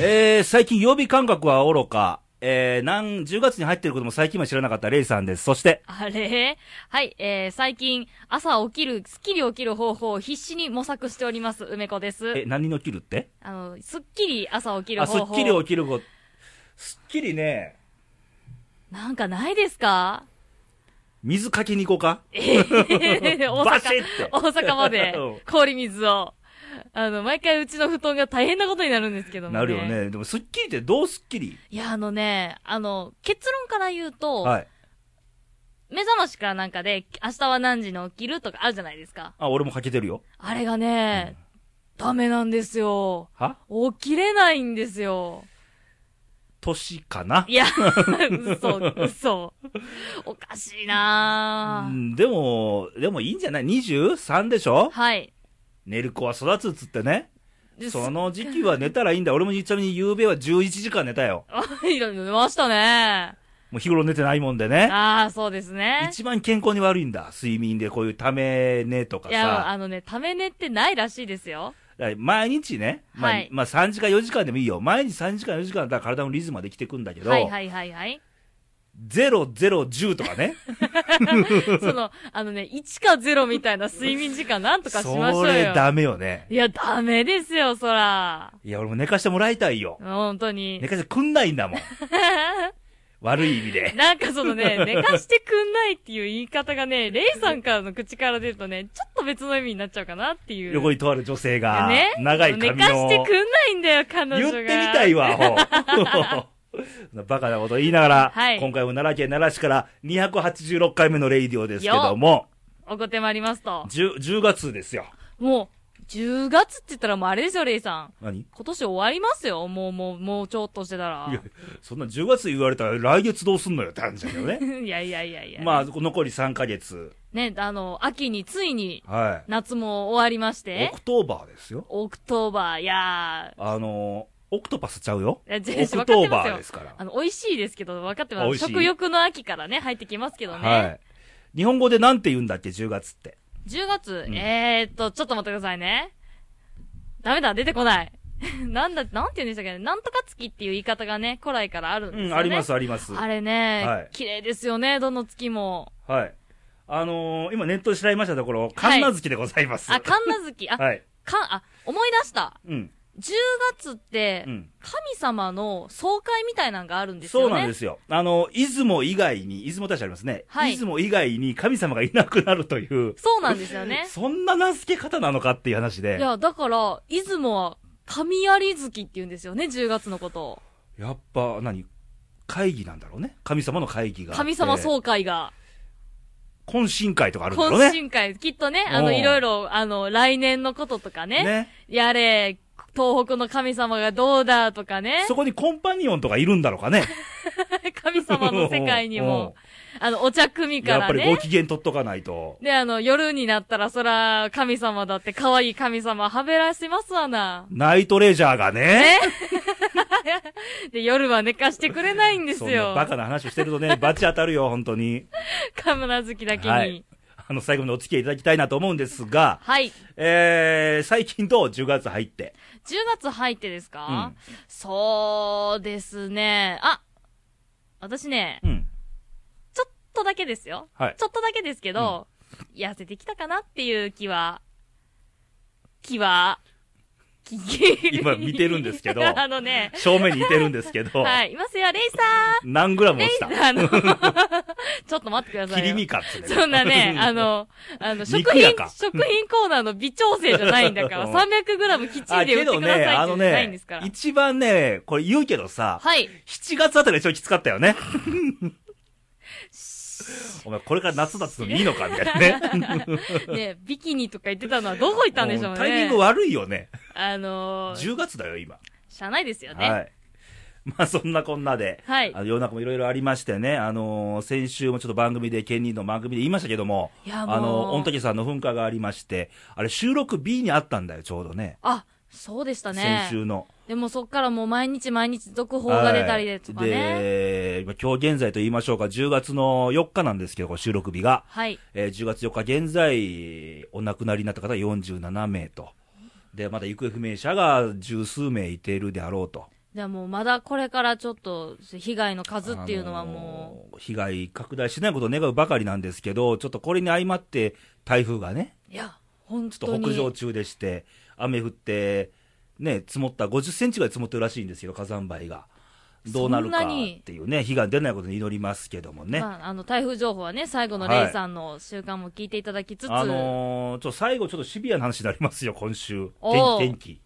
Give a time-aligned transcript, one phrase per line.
[0.00, 5.42] えー、最近曜日感覚は愚か、えー、なん、10月に入ってることも最近は知らなかったレイさんです。
[5.42, 6.56] そして、あれ？
[6.88, 12.28] はい、えー、最近、朝起きる、すっきり起きる方法を必死に模索しております、梅子です。
[12.36, 13.28] え、何の切るって？
[13.42, 15.34] あの、すっきり朝起きる方法。
[15.34, 16.04] っきり起きること、
[16.76, 17.74] すっきりね、
[18.92, 20.22] なんかないですか？
[21.24, 22.20] 水かけに行こうか。
[22.30, 25.12] えー、大阪、大阪まで。
[25.18, 25.40] うん。
[25.44, 26.34] 氷水を。
[26.92, 29.58] あの、毎回うちの布団が大変なことになるんですけども、ね。
[29.58, 29.82] なるよ。
[29.82, 30.10] ね。
[30.10, 34.66] でも、すっきりってどうすっきりいや、あのね、あの、結論から言うと、はい。
[35.90, 39.34] 目覚ましからなんかで、明日は何時に起きるとかあるじゃないですか。
[39.38, 40.22] あ、俺もかけてるよ。
[40.38, 41.36] あれがね、
[41.96, 43.30] ダメなんですよ。
[43.34, 43.56] は？
[43.98, 45.44] 起きれないんですよ。
[46.60, 47.46] 年かな？
[47.48, 47.64] いや、
[48.50, 49.54] 嘘、嘘。
[50.26, 51.90] おかしいなぁ。
[51.90, 54.90] うんでも、でもいいんじゃない ?23 でしょ？
[54.90, 55.32] はい。
[55.88, 57.30] 寝る子は育つっつってね。
[57.78, 59.32] でその時期は寝たらいいんだ。
[59.32, 61.44] 俺もちなみに夕べは11時間寝たよ。
[61.48, 63.34] あ、 いろいろ寝ましたね。
[63.70, 64.88] もう日頃寝てないもんでね。
[64.90, 66.08] ああ、そうですね。
[66.10, 67.30] 一番健康に悪いんだ。
[67.32, 69.68] 睡眠でこういうため寝とかいや、さ。
[69.68, 71.74] あのね、ため寝ってないらしいですよ。
[72.16, 74.80] 毎日ね、まあ、はいまあ3時間4時間でもいいよ。
[74.80, 78.20] 毎日3時間4時間だったら体のリズムはできてくんだけど、はいはいはいはい。
[79.06, 80.56] 0、0、10とかね。
[81.80, 85.72] その、あのね、1か0みたいな睡眠時間なんとかしましょそうれよ。
[85.72, 86.46] ダメよね。
[86.50, 88.52] いや、ダメですよ、そら。
[88.64, 89.98] いや、俺も寝かしてもらいたいよ。
[90.02, 90.88] 本当に寝。
[90.88, 91.80] かしてくんないんだもん。
[93.20, 93.92] 悪い意味で。
[93.96, 100.74] なんかそのね、寝かしてくんないっていう言い方がね、レイさんからの口から出るとね、ちょっと別の意味になっちゃうかなっていう。
[100.74, 104.40] 横にとある女性が、ね、長い髪寝かしてのくんないんだよ、彼女が。
[104.40, 105.56] 言ってみたいわ、ほ
[106.40, 106.46] う
[107.26, 112.46] バカなこと言いながら、はい今回も奈良県奈良市から286回目のレイディオですけども、
[112.86, 113.84] おごてまいりますと。
[113.90, 115.04] 10, 10月ですよ。
[115.38, 118.14] もう、10月って言ったらもうあれですよ、レイさん。
[118.22, 118.46] 何？
[118.50, 119.68] 今年終わりますよ。
[119.68, 121.34] もう、もう、もうちょっとしてたらい。
[121.34, 121.42] や、
[121.82, 124.58] そんな10月言われたら来月どうすんのよって話だけどね。
[124.84, 125.62] いやいやいやいや。
[125.62, 127.12] まあ、残り3ヶ月。
[127.34, 130.64] ね、あの、秋についには夏も終わりましい。
[130.64, 131.84] てオ、クトーバーですよ。
[131.90, 135.42] October、いやあのー、 octopus ちゃうよ。
[135.46, 136.94] ー、いや全然 October ですから。
[136.96, 138.58] あの、美味しいですけど、分かってます。
[138.58, 140.68] 食欲の秋からね、入ってきますけどね。
[140.68, 141.00] はい。
[141.56, 143.38] 日本語でなんて言うんだっけ、10月って。
[143.66, 146.12] 10月、うんえーっと、ちょっと待ってくださいね。
[147.22, 148.12] ダメだ、出てこない。
[148.64, 149.78] なんだ、なんて言うんでしたっけね。
[149.78, 152.30] なんとか月っていう言い方がね、古来からあるんですよね。
[152.30, 153.16] うん、あります、あります。
[153.16, 155.92] あれね、はい綺麗ですよね、どの月も。
[156.06, 156.34] はい。
[156.86, 159.92] あのー、今ネットで調べましたところ、神無月でございます。
[159.92, 160.70] あ、神奈月。
[160.70, 161.02] あ、はい。
[161.24, 162.60] か、あ、思い出した。
[162.66, 162.90] うん。
[163.18, 163.32] 10
[163.76, 164.70] 月って、うん。
[164.80, 167.48] 神様の総会みたいなのがあるんですよね。
[167.48, 167.98] そうなんですよ。
[168.08, 170.44] あの、出雲以外に、出雲大社ありますね。
[170.46, 174.06] はい出雲以外に神様がいなくなるという、そうなんですよね。
[174.10, 176.18] そんな名付け方なのかっていう話で。
[176.18, 180.62] いや、だから、出雲は、神有月って言うんですよね、10月のことを。
[180.98, 181.84] やっぱ、何
[182.46, 183.36] 会議なんだろうね。
[183.44, 184.34] 神様の会議が。
[184.34, 185.52] 神様総会が。
[186.66, 187.86] 懇親会とかあるんだろうね。
[187.88, 191.44] 懇親会、きっとね、あの、いろいろ、あの、来年のこととかね。
[191.44, 191.68] ね。
[191.88, 192.58] やれ、
[192.98, 195.24] 東北の神様がどうだとかね。
[195.28, 197.04] そこにコンパニオンとかいるんだろうかね。
[198.02, 199.54] 神様の世界にも、
[200.00, 201.38] あの、お茶組からっぱりごね。
[201.38, 202.58] 機嫌取っとかないと。
[202.60, 207.66] で、あの、夜になったら、そら、神様だって、可愛い神様はべらせますわな。
[207.70, 209.18] ナイトレジャーがね。
[210.90, 212.94] で、夜は寝かしてくれないんですそんなよ。
[212.94, 215.26] バカな話をしてるとね、バチ当たるよ、本当に。
[215.76, 216.68] 神奈月だけに。
[216.68, 217.04] ははいい。
[217.50, 219.60] あの、最後までお付き合いいただきたいなと思うんですが、
[220.16, 222.54] えー、最近と10月入って。
[222.88, 224.32] 10月入ってですか、
[224.66, 226.78] そうですね。
[226.82, 227.02] あ
[228.00, 228.88] 私ね、うん。
[229.74, 230.88] ちょっとだけですよ。
[230.94, 231.16] はい。
[231.18, 232.28] ちょっとだけですけど、
[232.74, 234.62] 痩せてきたかなっていう気は、
[236.00, 236.67] 気は、気
[238.12, 242.18] 今見てるんですけど あのね、正面にいてるんですけど、 はい、いますよ、レイさ
[242.64, 243.46] 何グラム落ちた？
[243.68, 243.88] あの、
[245.06, 245.82] ちょっと待ってくださいよ。
[245.84, 256.28] 切り身かっつうねそんなね、あ、の、あの、食品食品コーナーの微調整じゃないんだから、うん 300g きっちあ、りで売ってくださいってないんですから。、一番ね、これ言うけどさ、はい。
[256.46, 257.96] 7月あたりが一番きつかったよね。
[260.64, 263.06] お前これから夏だっつうのにいいのかみたいなね。
[263.48, 265.78] ね、ビキニとか言ってたのはどこ行ったんでしょうね。
[265.78, 266.88] タイミング悪いよね。
[267.20, 268.78] あのー、10月だよ、今。
[269.08, 269.90] しゃあないですよね。
[269.90, 270.12] はい。
[270.84, 281.78] まあそんなこんなで、はいあの世の中もいろいろありましてね、あのー先週もちょっと番組で、県人の番組で言いましたけども、いやもうあのー、御嶽山の噴火がありまして、あれ収録 B にあったんだよ、ちょうどね。
[281.82, 283.26] あ、そうでしたね。
[283.28, 283.66] 先週の。
[283.88, 286.96] でもそっからもう毎日毎日続報が出たりでとかはいね。
[286.96, 291.42] で、まあ今日現在と言いましょうか、10月の4日なんですけど、収録日が。
[291.48, 291.80] はい。
[291.94, 295.90] えー10月4日現在、お亡くなりになった方47名と。
[296.54, 299.66] で、まだ行方不明者が十数名いているであろうと。
[299.94, 307.74] じゃあもうまだこれからちょっと被害の数っていうのはもあのー被害拡大しないことを願うばかりなんですけど、ちょっとこれに相まって、
[308.04, 310.04] 台風がね、う、いや、本ちょっと当に。
[310.04, 311.04] 北上中でして、
[311.36, 312.30] 雨降って、
[312.78, 315.66] ね、積もった50センチぐらい積もってるらしいんですよ、火山灰が。
[316.32, 316.86] どうなるかっ
[317.22, 319.40] ていうね、被害出ないことに祈りますけどもね。
[319.40, 326.30] まあ、あの、台風情報はね、最後のレイさんの習慣も聞いていただきつつ、あのー、ちょっと最後、ちょっとシビアな話になりますよ、今週。
[326.40, 327.20] 天天気。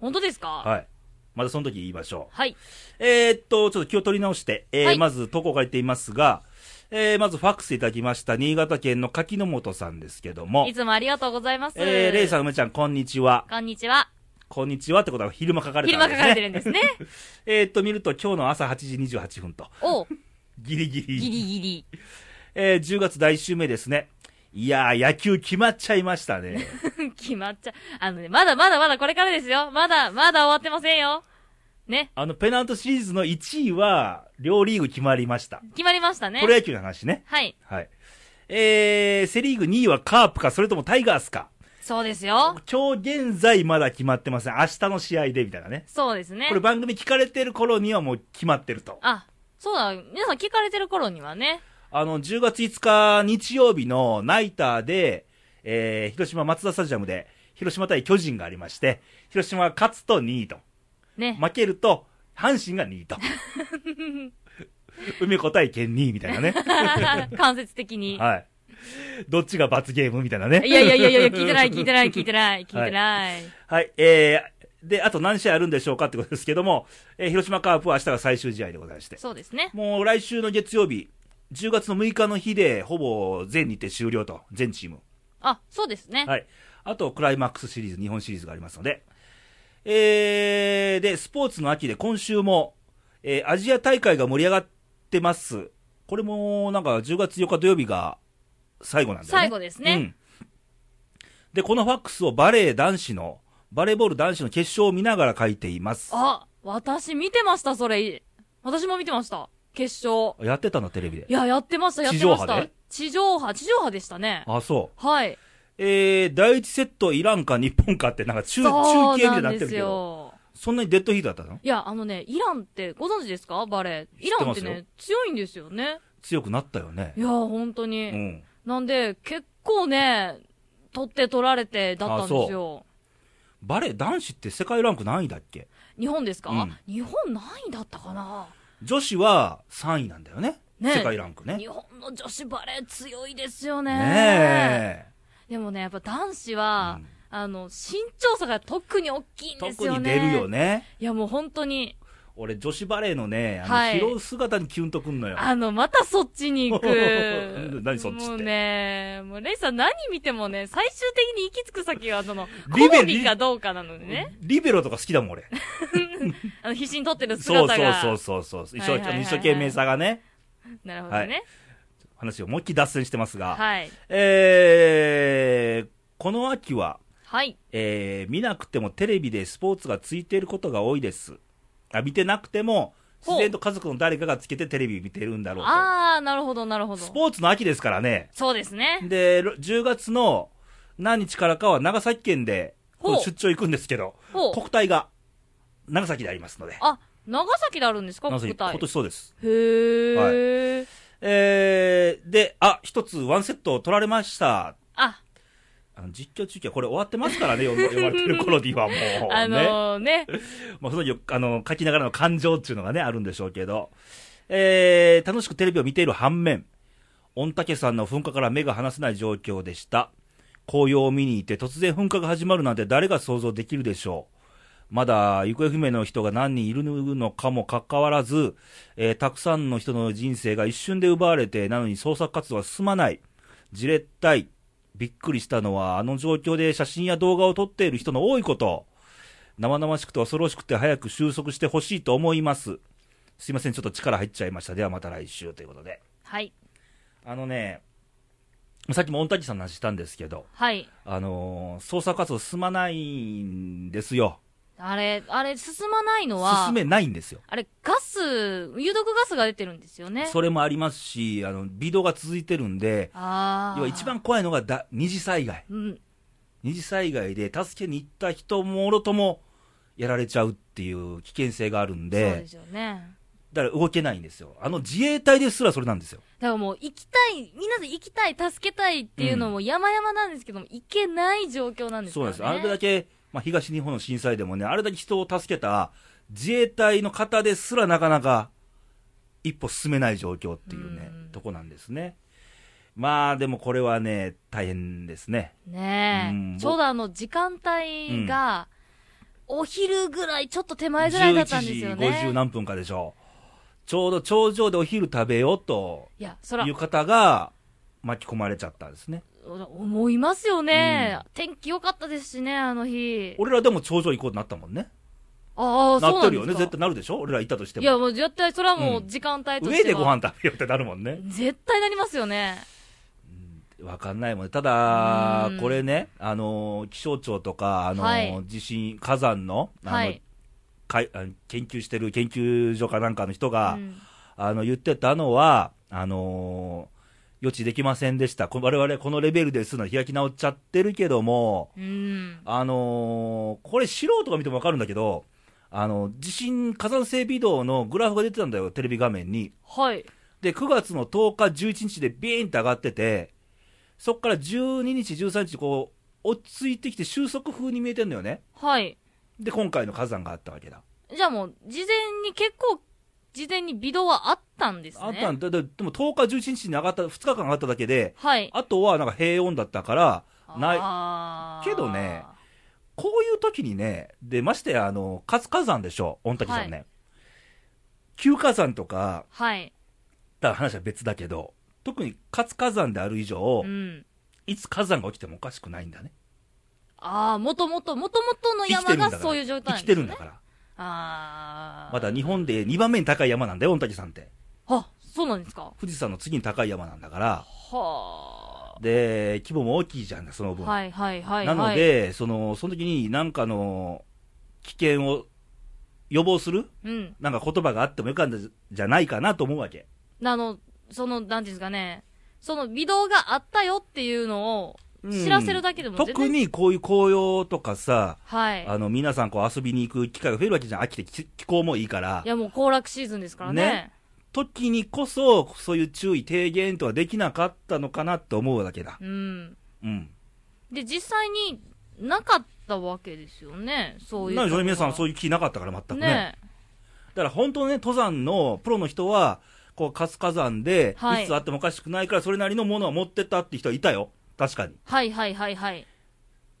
[0.00, 0.62] 本当ですか？
[0.64, 0.86] はい。
[1.34, 2.36] またその時言いましょう。
[2.36, 2.56] はい。
[2.98, 6.42] えーっと、ちょっと気を取り直して、えーはいまず投稿が言っていますが、
[6.90, 11.74] えーまずファックスいただきました、新潟県の柿の本さんですけどもい、つもありがとうございます。
[11.76, 13.46] えー、レイさん、梅ちゃん、こんにちは。
[13.50, 14.13] こんにちは。
[14.48, 16.46] こんにちはってことは昼間書かれた昼間書かれてる。
[16.46, 16.80] るんですね。
[17.46, 20.06] えーっと、見ると今日の朝8時28分と、お
[20.60, 21.18] ギリギリ。
[21.18, 21.84] ギリギリ。
[22.54, 24.08] えー10月第1週目ですね。
[24.52, 26.64] いやー、野球決まっちゃいましたね。
[27.18, 27.74] 決まっちゃう。
[27.98, 29.72] あのね、まだまだまだこれからですよ。
[29.72, 31.24] まだ、まだ終わってませんよ。
[31.88, 32.12] ね。
[32.14, 35.60] あの、ペナントシリーズの1位は、両リーグ決まりました。
[35.70, 36.46] 決まりましたねプ。
[36.46, 37.24] ロ野球の話ね。
[37.26, 37.56] はい。
[37.64, 37.88] はい。
[38.48, 41.48] えー、セリーグ2位はカープか、それともタイガースか。
[41.84, 42.56] そうですよ。
[42.70, 44.54] 今日現在まだ決まってません。
[44.54, 45.84] 明日の試合で、みたいなね。
[45.86, 46.60] そうですねこれ。
[46.60, 48.98] 番組聞かれてる頃にはもう決まってると。
[49.02, 49.26] あ、
[49.58, 49.92] そうだ。
[49.92, 51.60] 皆さん聞かれてる頃にはね。
[51.90, 55.26] あの、10月5日日曜日のナイターで、
[55.62, 60.56] えー、広島松田スタジアムで、広島対巨人がありまして、広島が勝つと2位と。
[61.18, 61.36] ね。
[61.38, 63.18] 負けると、阪神が2位と。
[65.20, 66.54] 梅子対県2位みたいなね。
[67.36, 68.16] 間接的に。
[68.16, 68.46] はい。
[69.28, 70.62] どっちが罰ゲームみたいなね。
[70.66, 73.42] いやいやいやいや、 聞いてない、聞いてない、聞いてない、聞いてない。
[73.66, 73.92] はい。
[73.96, 76.86] えー、で、あと何試合あるんでしょうかってことですけども、
[77.18, 79.16] えー広島カープは明日が最終試合でございまして。
[79.16, 79.70] そうですね。
[79.72, 81.08] もう来週の月曜日、
[81.52, 85.00] 10月の6日の日で、ほぼ全日程終了と、全チーム。
[85.40, 86.24] あ、そうですね。
[86.26, 86.46] はい。
[86.84, 89.02] あと、クライマックスシリーズ、日本シリーズがありますので。
[89.86, 92.74] えー、で、スポーツの秋で今週も、
[93.22, 94.66] えーアジア大会が盛り上がっ
[95.10, 95.70] てます。
[96.06, 98.18] これも、なんか、10月4日土曜日が
[98.84, 99.40] 最後なんだよね。
[99.40, 100.14] 最後ですねうん。
[101.52, 103.40] で、このファックスをバレー男子の、
[103.72, 106.10] バレーボール男子の決勝を見ながら書いています。
[106.12, 108.22] あ、私見てました、それ。
[108.62, 109.48] 私も見てました。
[109.72, 110.34] 決勝。
[110.46, 111.32] やってたの、テレビでい。
[111.32, 112.46] や、やってました、やってました。
[112.46, 112.72] 地上波で？
[112.88, 114.44] 地上波、地上波でしたね。
[114.46, 115.06] あ、そう。
[115.06, 115.36] はい。
[115.78, 120.34] えー、第一セットイランか日本かって、なんか中、中継みたいになってるけど、よ。
[120.54, 121.58] そんなにデッドヒートだったの？
[121.60, 123.66] いや、あのね、イランってご存知ですか？
[123.66, 124.24] バレー。
[124.24, 125.98] イランってね、強いんですよね。
[126.22, 127.20] 強くなったよねい。
[127.20, 128.10] や、本当うに。
[128.12, 128.44] ん。
[128.64, 130.38] なんで、結構ね、
[130.92, 132.84] 取って取られてだったんですよ。
[133.62, 135.68] バレー男子って世界ランク何位だっけ？
[135.98, 138.46] 日本ですか、うん日本何位だったかな？
[138.82, 140.60] 女子は3位なんだよね。
[140.80, 141.56] ね世界ランクね。
[141.56, 143.98] 日本の女子バレー強いですよね。
[143.98, 145.06] ね
[145.48, 146.56] でもね、やっぱ男子え。
[146.56, 150.14] は、うんあの、身長差が特に大きいんです特よね。
[150.14, 150.86] に出るよね。
[151.00, 151.96] いや、もう本当に、
[152.36, 155.36] 俺、女子バレーのね、あの、はい拾う姿にキュンとくんのよ。
[155.38, 156.86] あの、またそっちに行く。
[157.84, 164.36] 何そっちってもうね、もうレイさん何見てもね、最終的に行き着く先は、その、リベ好みかどうかなのでね。
[164.40, 165.44] リベロとか好きだもん、俺。
[166.62, 168.02] あの、必死に撮ってるそう姿が。
[168.02, 168.78] そうそうそうそう。
[168.78, 170.22] 一生はいはいはいはい一生懸命さがね、
[170.84, 171.44] なるほどね。
[172.16, 173.90] 話を思いっきり脱線してますが、はい。
[174.08, 175.88] えー、
[176.18, 177.56] この秋は、はい。
[177.72, 181.38] えー、見なくてもテレビでスポーツがついていることが多いです。
[181.98, 182.94] あ見てなくても、
[183.26, 185.70] 自然と家族の誰かがつけてテレビ見てるんだろうと。
[185.70, 187.10] あー、なるほど、なるほどス。
[187.10, 188.28] ポーツの秋ですからね。
[188.32, 189.00] そうですね。
[189.02, 190.50] で、ろ10月の
[190.98, 194.14] 何日からかは長崎県で出張行くんですけど。
[194.52, 195.08] 国体が
[195.88, 196.76] 長崎でありますので。
[196.80, 198.78] あ、長崎であるんですか国体今。
[198.78, 199.34] 年そうです。
[199.42, 200.86] へー。
[201.26, 204.76] えー、で、あ、一つワンセット取られました。
[205.96, 209.28] あ、あの実況中継はこれ終わってますからね、読ま読まれてる頃にはもう、ね。
[209.32, 210.26] あのー、ね。
[210.80, 213.90] まあ、その時、あの、書きながらの感情っていうのがね、あるんでしょうけど、
[214.48, 216.66] えー、楽しくテレビを見ている反面、
[217.36, 220.10] 御嶽山の噴火から目が離せない状況でした。
[220.66, 224.34] 紅葉を見に行って突然噴火が始まるなんて誰が想像できるでしょう。
[224.90, 228.54] まだ行方不明の人が何人いるのかもかかわらず、
[228.96, 233.20] えーたくさんの人の人生が一瞬で奪われて、なのに捜索活動は進まない。
[233.72, 234.48] じれったい。
[234.94, 238.86] びっくりしたのは、あの状況で写真や動画を撮っている人の多いこと。
[239.58, 242.78] 生々しくて恐ろしくて早く収束してほしいと思います。
[243.38, 244.74] すいません、ちょっと力入っちゃいました。
[244.74, 246.00] ではまた来週ということで。
[246.22, 246.52] はい。
[247.24, 247.82] あのね、
[248.92, 250.88] さっきも御嶽さんの話したんですけど、はい。
[251.04, 254.40] あのー捜査活動進まないんですよ。
[254.76, 257.40] あれ、あれ、進まないのは、進めないんですよ。
[257.46, 258.18] あれ、ガス、
[258.76, 260.26] 有毒ガスが出てるんですよね。
[260.26, 263.10] それもありますし、あの、微動が続いてるんで。
[263.14, 265.64] 要は一番怖いのがだ二次災害。
[265.70, 266.00] うん。
[266.64, 269.42] 二次災害で助けに行った人もろとも
[269.96, 273.14] やられちゃうっていう危険性があるんそうでで、すよね。
[273.52, 274.56] だから動けないんですよ。
[274.60, 276.20] あの自衛隊ですらそれなんですよ。
[276.40, 282.44] だからもう行きたい、みんなで行きたい、助けたいっていうのも山々なんですけども、行けない状況なんですそうからね。
[282.44, 282.64] なんです。
[282.64, 285.90] あれだけ、まあ、東日本の震災でもね、あれだけ人を助けた
[286.30, 288.48] 自衛隊の方ですらなかなか
[289.42, 292.16] 一歩進めない状況っていうね、うんとこなんですね。
[292.94, 295.52] まあ、でもこれはね、大変ですね。
[295.66, 298.68] ねえ、うんちょうどあの時間帯が、
[299.48, 302.32] お昼ぐらいちょっと手前ぐらいだったんですよ11時50ね。
[302.34, 303.22] 何分かでしょう。
[303.86, 306.24] ちょうど頂上でお昼食べようとい、
[306.70, 307.50] う方が
[308.00, 309.24] 巻き込まれちゃったんですね。
[309.46, 313.34] 思いますよね、天気良かったですしね、あの日。
[313.38, 314.88] 俺らでも頂上行こうとなったもんね。
[315.56, 316.54] ああ、そうなってるよね。
[316.54, 317.20] 絶対なるでしょ？
[317.20, 317.84] 俺ら行ったとしても。
[317.84, 319.70] いや、もう絶対、それはもう時間帯としては。
[319.70, 321.20] 上でご飯食べようってなるもんね。
[321.28, 322.56] 絶対なりますよね。
[323.82, 324.50] わかんないもんね。
[324.50, 330.22] ただうん、これね、あのー、気象庁とか、あのーはい地震、火山の、あの、はい
[330.88, 331.10] かい
[331.48, 333.96] 研究してる研究所かなんかの人が、うん
[334.36, 336.93] あの、言ってたのは、あのー
[337.44, 338.48] 予知できませんでした。
[338.48, 342.40] こ我々このレベルですの開き直っちゃってるけども、うん。
[342.46, 345.26] あのーこれ素人が見てもわかるんだけど、
[345.70, 349.52] あの、地震火山性微動のグラフが出てたんだよ、テレビ画面に。
[349.62, 350.06] はい。
[350.40, 353.34] で、9月の10日、11日でビーンって上がってて、
[353.98, 355.92] そっから12日、13日、こ
[356.24, 358.42] う、落ち着いてきて収束風に見えてんのよね。
[358.54, 358.96] はい。
[359.38, 360.82] で、今回の火山があったわけだ。
[361.14, 361.88] じゃあもう、事前
[362.26, 362.80] に結構、
[363.34, 365.04] 事前に微動はあったんですね。
[365.04, 365.50] あったんだ。
[365.50, 368.48] ででも10日、11日に上がった、2日間上がっただけで、はい。
[368.54, 370.24] あとはなんか平穏だったから、
[370.56, 371.68] ない。
[371.68, 372.24] けどね、
[372.94, 376.86] こういう時にね、で、ましてや、あの、活火山でしょ、御嶽山ね。
[378.16, 379.72] 旧火山とか、はい。
[380.40, 384.06] だから話は別だけど、特に活火山である以上、うん。
[384.46, 386.12] いつ火山が起きてもおかしくないんだね。
[386.98, 388.66] ああ、もともと、もともとの。
[388.66, 389.82] 山がそういう状態生なんですね。
[389.82, 390.40] きてるんだから。
[390.76, 391.92] ああ。
[391.92, 394.28] まだ日本で2番目に高い山なんだよ、御嶽山って。
[394.66, 395.72] あ、そうなんですか？
[395.80, 397.44] 富士山の次に高い山なんだから。
[397.46, 400.54] はで、規模も大きいじゃん、そのあ。
[400.54, 400.66] 分。
[400.66, 401.56] はいはいはいはい。
[401.56, 404.04] なの、で、その、その時になんかの
[404.62, 405.26] 危険を
[406.10, 406.68] 予防する？
[406.84, 407.16] うん。
[407.20, 409.86] なんか言葉があってもよかったんじゃないかなと思うわけ。
[410.24, 410.58] あの、
[410.90, 412.04] その、なんていうんですかね。
[412.40, 414.76] その微動があったよっていうのを
[415.10, 418.66] 知らせるだけでも全然特にこういう紅葉とかさ、はい。
[418.66, 420.82] あの、皆さんこう遊びに行く機会が増えるわけじゃん。
[420.82, 422.28] 秋で気気候もいいからい。
[422.28, 423.62] やもう行楽シーズンですからね。
[423.62, 423.92] ね
[424.32, 428.98] 時にこそ、そういう注意、提言とはできなかったのかなって思うわけだ。
[429.00, 429.56] うん。
[429.82, 430.10] うん。
[430.72, 431.60] で、実際に
[432.00, 433.96] なかったわけですよね。
[434.00, 434.36] そういう。
[434.36, 436.00] なんで皆さんそういいう気なかったから全くね。
[436.00, 436.38] ね
[437.14, 439.40] だから本当のね、登山のプロの人は、
[439.76, 444.10] こう、活火山で、はいいつあってもおかしくないから、それなりのものは持ってったって人はいたよ。
[444.36, 444.74] 確かに。
[444.84, 445.86] はいはいはいはい。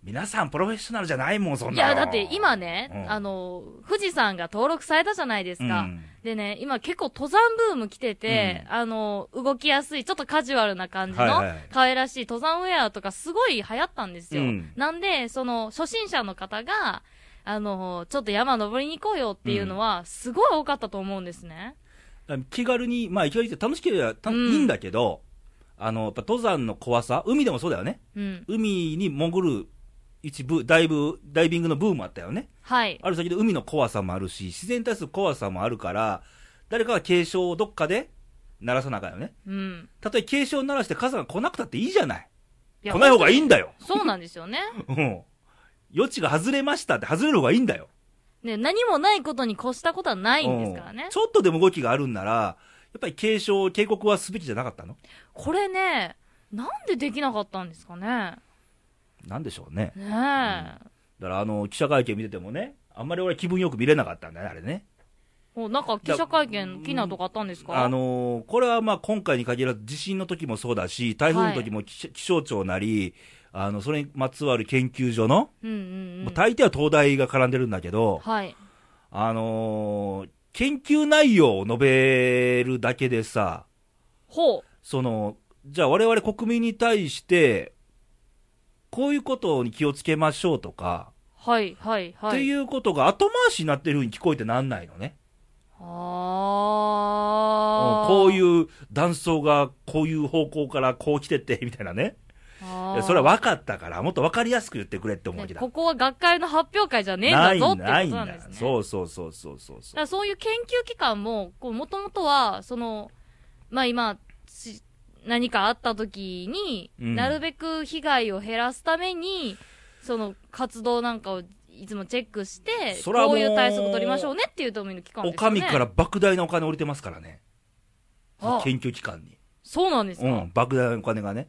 [0.04, 5.80] 皆さんプロフェッショナルじゃないもん、そんいなのや、だって今ね、うんあの、富士山が登録されたじゃないですか。
[5.80, 7.38] うんでね、今結構登山
[7.68, 14.40] ブーム来てて、あの、動きやすい、ちょっとカジュアルな感じの、可愛らしい登山ウェアとかすごい流行ったんですよ。
[14.40, 17.02] うんなんで、その、初心者の方が、
[17.44, 21.76] あの、ちょっと山登りに行こうよっていうのは、すごい多かったと思うんですね。
[22.48, 25.20] 気軽に、まあ、気軽に楽しければいいんだけど、
[25.76, 28.00] あの、やっぱ登山の怖さ、海でもそうだよね。
[28.16, 28.44] うん。
[28.48, 29.66] 海に潜る
[30.22, 32.48] 一部、だいぶ、ダイビングのブームあったよね。
[32.62, 32.98] はい。
[33.02, 36.22] ある先で海の怖さもあるし、自然に対する怖さもあるから、
[36.70, 38.10] 誰かが警鐘をどっかで
[38.60, 39.34] 鳴らさなあかんよね。
[39.46, 39.88] うん。
[40.00, 42.28] たとえ警鐘を鳴らして火山が来なくたっていいじゃない。
[42.82, 43.72] いや来ない方がいいんだよ。
[43.80, 44.60] そうなんですよね。
[44.88, 45.22] うん。
[45.94, 47.88] 余地が外れましたって外れる方がいいんだよ。
[48.42, 51.10] ね、何もないことに越したことはないんですからねうん。
[51.10, 52.56] ちょっとでも動きがあるんなら、や
[52.96, 54.96] っぱり警鐘、警告はすべきじゃなかったの？
[55.32, 56.16] これね、
[56.52, 58.36] なんでできなかったんですかね？
[59.26, 59.92] なんでしょうね。
[59.96, 60.10] ねえ。
[60.10, 64.84] だからあの、記者会見見ててもね、あんまり俺気分よく見れなかったんだね、あれね。
[65.56, 67.84] おなんか記者会見、気になるとこあったんですか？
[67.84, 73.14] あのーこれはまあ今回に限らず地震の時もそうだし、台風の時も気,、気象庁なり、
[73.52, 75.80] あの、それにまつわる研究所の、うんうんう
[76.22, 76.24] ん。
[76.24, 78.56] もう大抵は東大が絡んでるんだけど、はい。
[79.12, 83.66] あのー研究内容を述べるだけでさ、
[84.28, 84.62] ほう。
[84.84, 87.74] その、じゃあ我々国民に対して、
[88.90, 92.30] こういうことに気をつけましょうとか、はい、はい、はい。
[92.30, 95.16] っていうことが後回しになってる風に聞こえてなんないのね。
[95.80, 95.82] あ
[98.04, 98.06] あ。
[98.06, 98.32] こうう。
[98.32, 102.16] いう断層がこういう方向からこう来てて、みたいなね。
[102.64, 105.60] いあやそれは分かったから、もっと分かりやすく言ってくれって思うわけだ。
[105.60, 108.54] ここは学会の発表会じゃねえんだぞっていうことなんですね。
[108.54, 110.52] そうそうそうそうそうそだからそういう研
[110.82, 113.10] 究機関も、こう、もともとは、その、
[113.70, 114.18] まあ今、
[114.48, 114.82] し
[115.26, 119.56] 何かあった時に、うんなるべく被害を減らすために、
[120.02, 125.60] その活動なんかをいつもチェックして、そこういう対策取りましょうねっていうための機関でおすよね。
[125.60, 127.40] 上から莫大なお金降りてますからね。
[128.40, 129.38] あ研究機関に。
[129.62, 131.48] そうなんですか、うん、莫大なお金がね。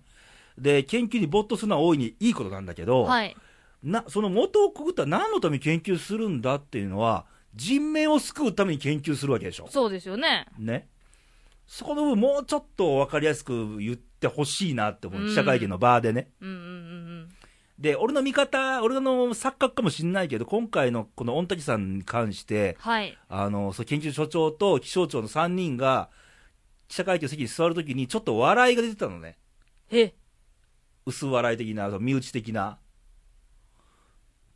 [0.58, 3.36] で、研究に没頭するのは大いにいいことなんだけど、はい。
[3.84, 9.68] な、その元をくぐったら何のために研究するんだっていうのは、人命を救うために研究するわけでしょ。
[9.70, 10.48] そうですよね。
[10.58, 10.88] ね。
[11.68, 15.22] そこの部分もうちょっと分かりやすく言ってほしいなって思う。
[15.22, 16.32] うん記者会見の場でね。
[16.42, 17.30] うんうんうん
[17.78, 23.18] で、俺の見方、俺の錯覚かもしれないけど、今回のこの御嶽さんに関して、はい。
[23.28, 26.10] あの、そう研究所長と気象庁の3人が、
[26.88, 29.38] 記者会見の席に座るときに、ちょっと笑いが出てたのね。
[29.92, 30.14] え、
[31.06, 32.80] 薄笑い的な、身内的な。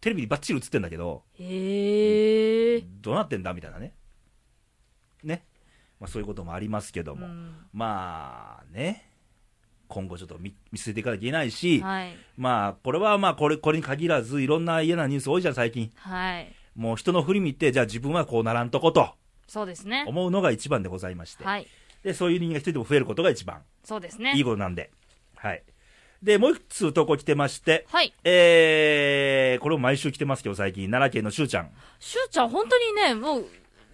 [0.02, 2.82] テレビにバッチリ映ってんだけど、へえ。
[3.02, 3.54] どうなってんだ？
[3.54, 3.94] みたいなね。
[5.24, 5.46] ね。
[6.00, 7.28] まあそういうこともありますけども。
[7.28, 9.06] うんまあね。
[9.90, 12.16] 今後ちょっと見見据えていかなきゃいけないし、はい。
[12.38, 15.92] まあこれはまあこれ、これに限らず、いろんな嫌なニュース多いじゃん、最近。
[15.96, 16.54] はい。
[16.76, 19.14] もう人の振り見て、じゃあ自分はこうならんとこと
[19.48, 20.06] そうですね。
[20.08, 21.44] 思うのが一番でございまして。
[21.44, 21.68] はい。
[22.04, 24.34] で、そういう人間が一人でも増えることが一番そうですね。
[24.38, 24.92] いいことなんで。
[25.36, 25.64] はい。
[26.22, 28.14] で、もう一つ投稿来てまして、はい。
[28.24, 31.72] えー、これも毎週来てますけど、最近、奈良県のしゅうちゃん。
[32.00, 33.50] しゅうちゃん、本当にね、もう、レギ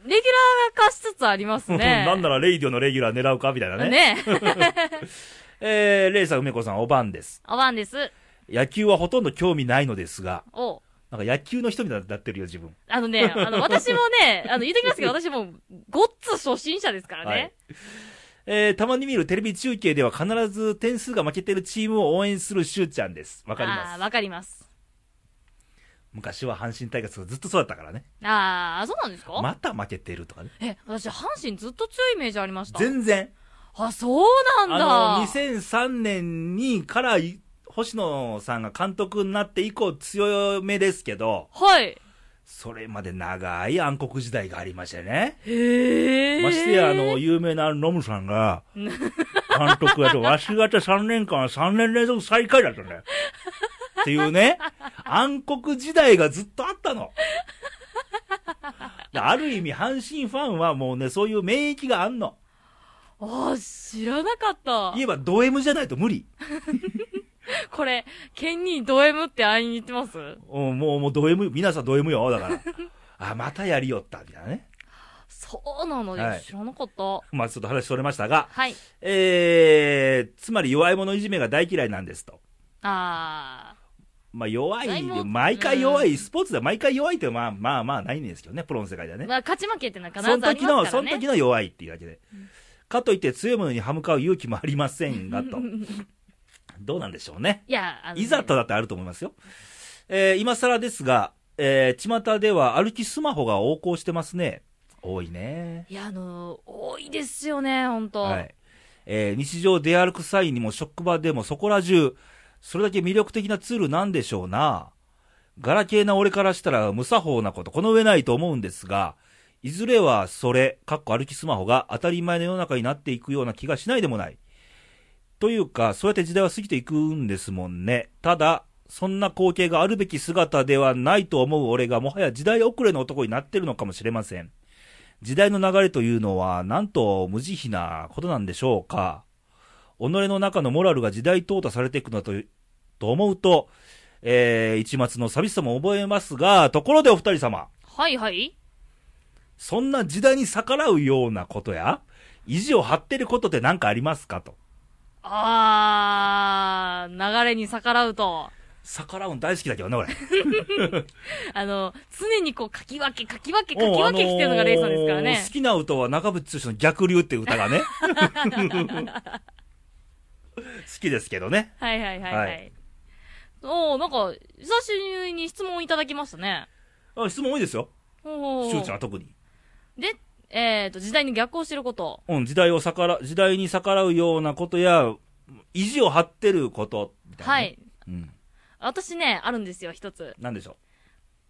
[0.05, 1.77] ュラー化しつつありますね。
[2.05, 3.89] なんならレイディオのレギュラー狙うかみたいなね。
[3.89, 4.17] ね。
[5.61, 7.41] えー、レイさん、梅子さん、おばんです。
[7.47, 8.11] おばんです。
[8.49, 12.75] 野球はほとんど興味ないのですが、おなんか野球の人みたいになってるよ、自分。
[12.87, 15.53] あのね、あの、私もね、あの、言ってきますけど、私も、
[15.89, 17.29] ごっつ初心者ですからね。
[17.31, 17.51] はい
[18.47, 23.43] えー、たまに見るテレビ中継では必ず点数が負けてるチームを応援するしゅうちゃんです。
[23.47, 23.98] わかります？
[23.98, 24.69] あーわかります。
[26.13, 28.05] 昔は阪神タイガースがずっとそうだったからね。
[28.23, 30.49] ああ、そうなんですか、また負けてるとかね。
[30.61, 32.79] え、私、阪神ずっと強いイメージありました。
[32.79, 33.31] 全然。
[33.73, 34.25] あ、そう
[34.59, 35.15] なんだ。
[35.15, 41.97] あの、2003年にからい、星野さんが監督になって以降強めですけど、はい。
[42.45, 45.37] それまで長い暗黒時代がありましてね。
[45.45, 46.43] へえ。
[46.43, 48.89] ましてや、あの、、有名なノムさんが、 監
[49.79, 53.03] 督やと、わしがた3年間は3年連続最下位だったんだよ。
[54.01, 54.59] っていうね、
[55.03, 57.11] 暗黒時代がずっとあったの。
[59.13, 62.37] ある意味、阪神ファンはもうね、そういう免疫があんの。
[63.19, 64.91] あー知らなかった。
[64.95, 66.25] 言えばド M じゃないと無理。
[67.71, 70.17] これ、ケンニード M って会いに行ってます？
[70.17, 72.61] うんもう、もうド M、皆さんド M よ、だから。
[73.31, 74.69] あ、またやりよった、みたいなね。
[75.27, 76.41] そうなのはいね。
[76.45, 77.03] 知らなかった。
[77.03, 78.75] はまあ、ちょっと話それましたが、い。
[79.01, 82.39] えー、つまり弱い者いじめが大嫌いなんですと。
[82.81, 83.75] あ
[84.31, 89.21] まあ弱い毎回弱い、うんスポーツでは毎回弱いってまあまあまあないんですけどね、プロの世界ではー。
[89.21, 89.27] ね。
[89.27, 91.01] まあ、勝ち負けってのは必そのずあり時の、そ。
[91.01, 92.19] の時の弱いっていうだけで。
[92.89, 95.57] かといって強いものに歯向かう勇気もありませんがと。
[96.79, 97.63] どうなんでしょうね。
[97.67, 99.33] いや、あのね、いざとだってあると思いますよ。
[100.07, 104.61] えー、今更ですが、えー、巷では歩きスマホが横行してますね。
[105.01, 105.85] 多いね。
[105.89, 108.55] いや、あのー多いですよね、本当はい。
[109.05, 112.15] えー日常出歩く際にも職場でもそこら中、
[112.61, 114.89] それだけ魅力的なツールなんでしょうな。
[115.61, 119.15] ガラケーな俺からしたら無作法なこと、この上ないと思うんですが、
[119.63, 124.37] いずれはそれ、かっこ歩きスマホが当たり前の世の中になっていくような気がしないでもない。
[125.39, 128.09] というか、そうやって時代は過ぎていくんですもんね。
[128.21, 134.51] ただ、そんな光景があるべき姿ではないと思う俺がもはや時代遅れの男になってるのかもしれません。
[135.21, 139.23] 時代の流れというのは、なんと無慈悲なことなんでしょうか。
[139.99, 142.33] 己の中のモラルが時代淘汰されていくのだと、
[142.99, 143.69] と思うと、
[144.21, 148.55] えー、一末の寂しさも覚えますが、ところでお二人様、はいはい。
[149.57, 152.01] そんな時代に逆らうようなことや、
[152.45, 154.55] 意地を張ってることって何かありますかと。
[155.27, 158.51] あー、流れに逆らうと、
[158.83, 160.09] 逆らうの大好きだけどね、俺。
[161.53, 165.51] あの、常にこう、かき分け、かき分け、かき分けしてるのがレイさんですからねあのー好。
[165.51, 167.81] きな歌は中渕剛の逆流っていう歌がね。
[170.55, 170.61] 好
[171.01, 171.73] きですけどね。
[171.79, 172.39] はいはいはいは。
[172.41, 172.71] はい
[173.63, 176.67] おー、なんか、久しぶりに質問いただきましたね。
[177.15, 177.89] あ質問多いですよ。
[178.23, 179.33] おーしゅうちゃんは特に。
[179.97, 180.15] で、
[180.55, 182.23] えっ、と、時代に逆行してること。
[182.29, 185.13] うん、時代を逆ら、時代に逆らうようなことや、
[185.73, 187.61] 意地を張ってること、みたいな、ね。
[187.61, 187.79] はい。
[188.07, 188.31] うん。
[188.79, 190.33] 私ね、あるんですよ、一つ。
[190.39, 190.77] なんでしょ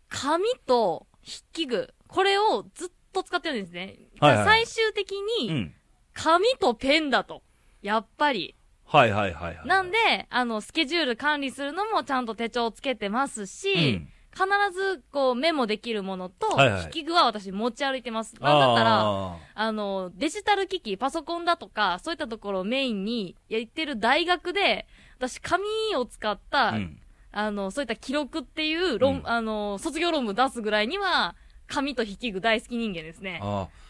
[0.09, 1.93] 紙と筆記具。
[2.07, 3.95] これをずっと使ってるんですね。
[4.19, 5.15] はいはい最終的う。
[5.19, 5.73] うに、ん。
[6.13, 7.43] 紙とペンだと。
[7.83, 8.55] やっぱり。
[8.85, 9.67] はいはいはいはい。
[9.67, 9.97] なんで、
[10.31, 18.35] あの、スケジュール管理するのもちゃんと手帳つけてますし、うん必ず、こう、メモできるものと、はいはい筆記具は私持ち歩いてます。
[18.41, 25.63] なんだったら、ああの、デジタル機器、パソコンだとか、そういったところをメインにやってる大学で、私、紙
[25.95, 26.99] を使った、ーうん。
[27.31, 31.35] あの、そういった記録っていう論、うんあの、卒業論文出すぐらいには、
[31.67, 33.39] 紙と筆記具大好き人間ですね。
[33.41, 33.84] ああ。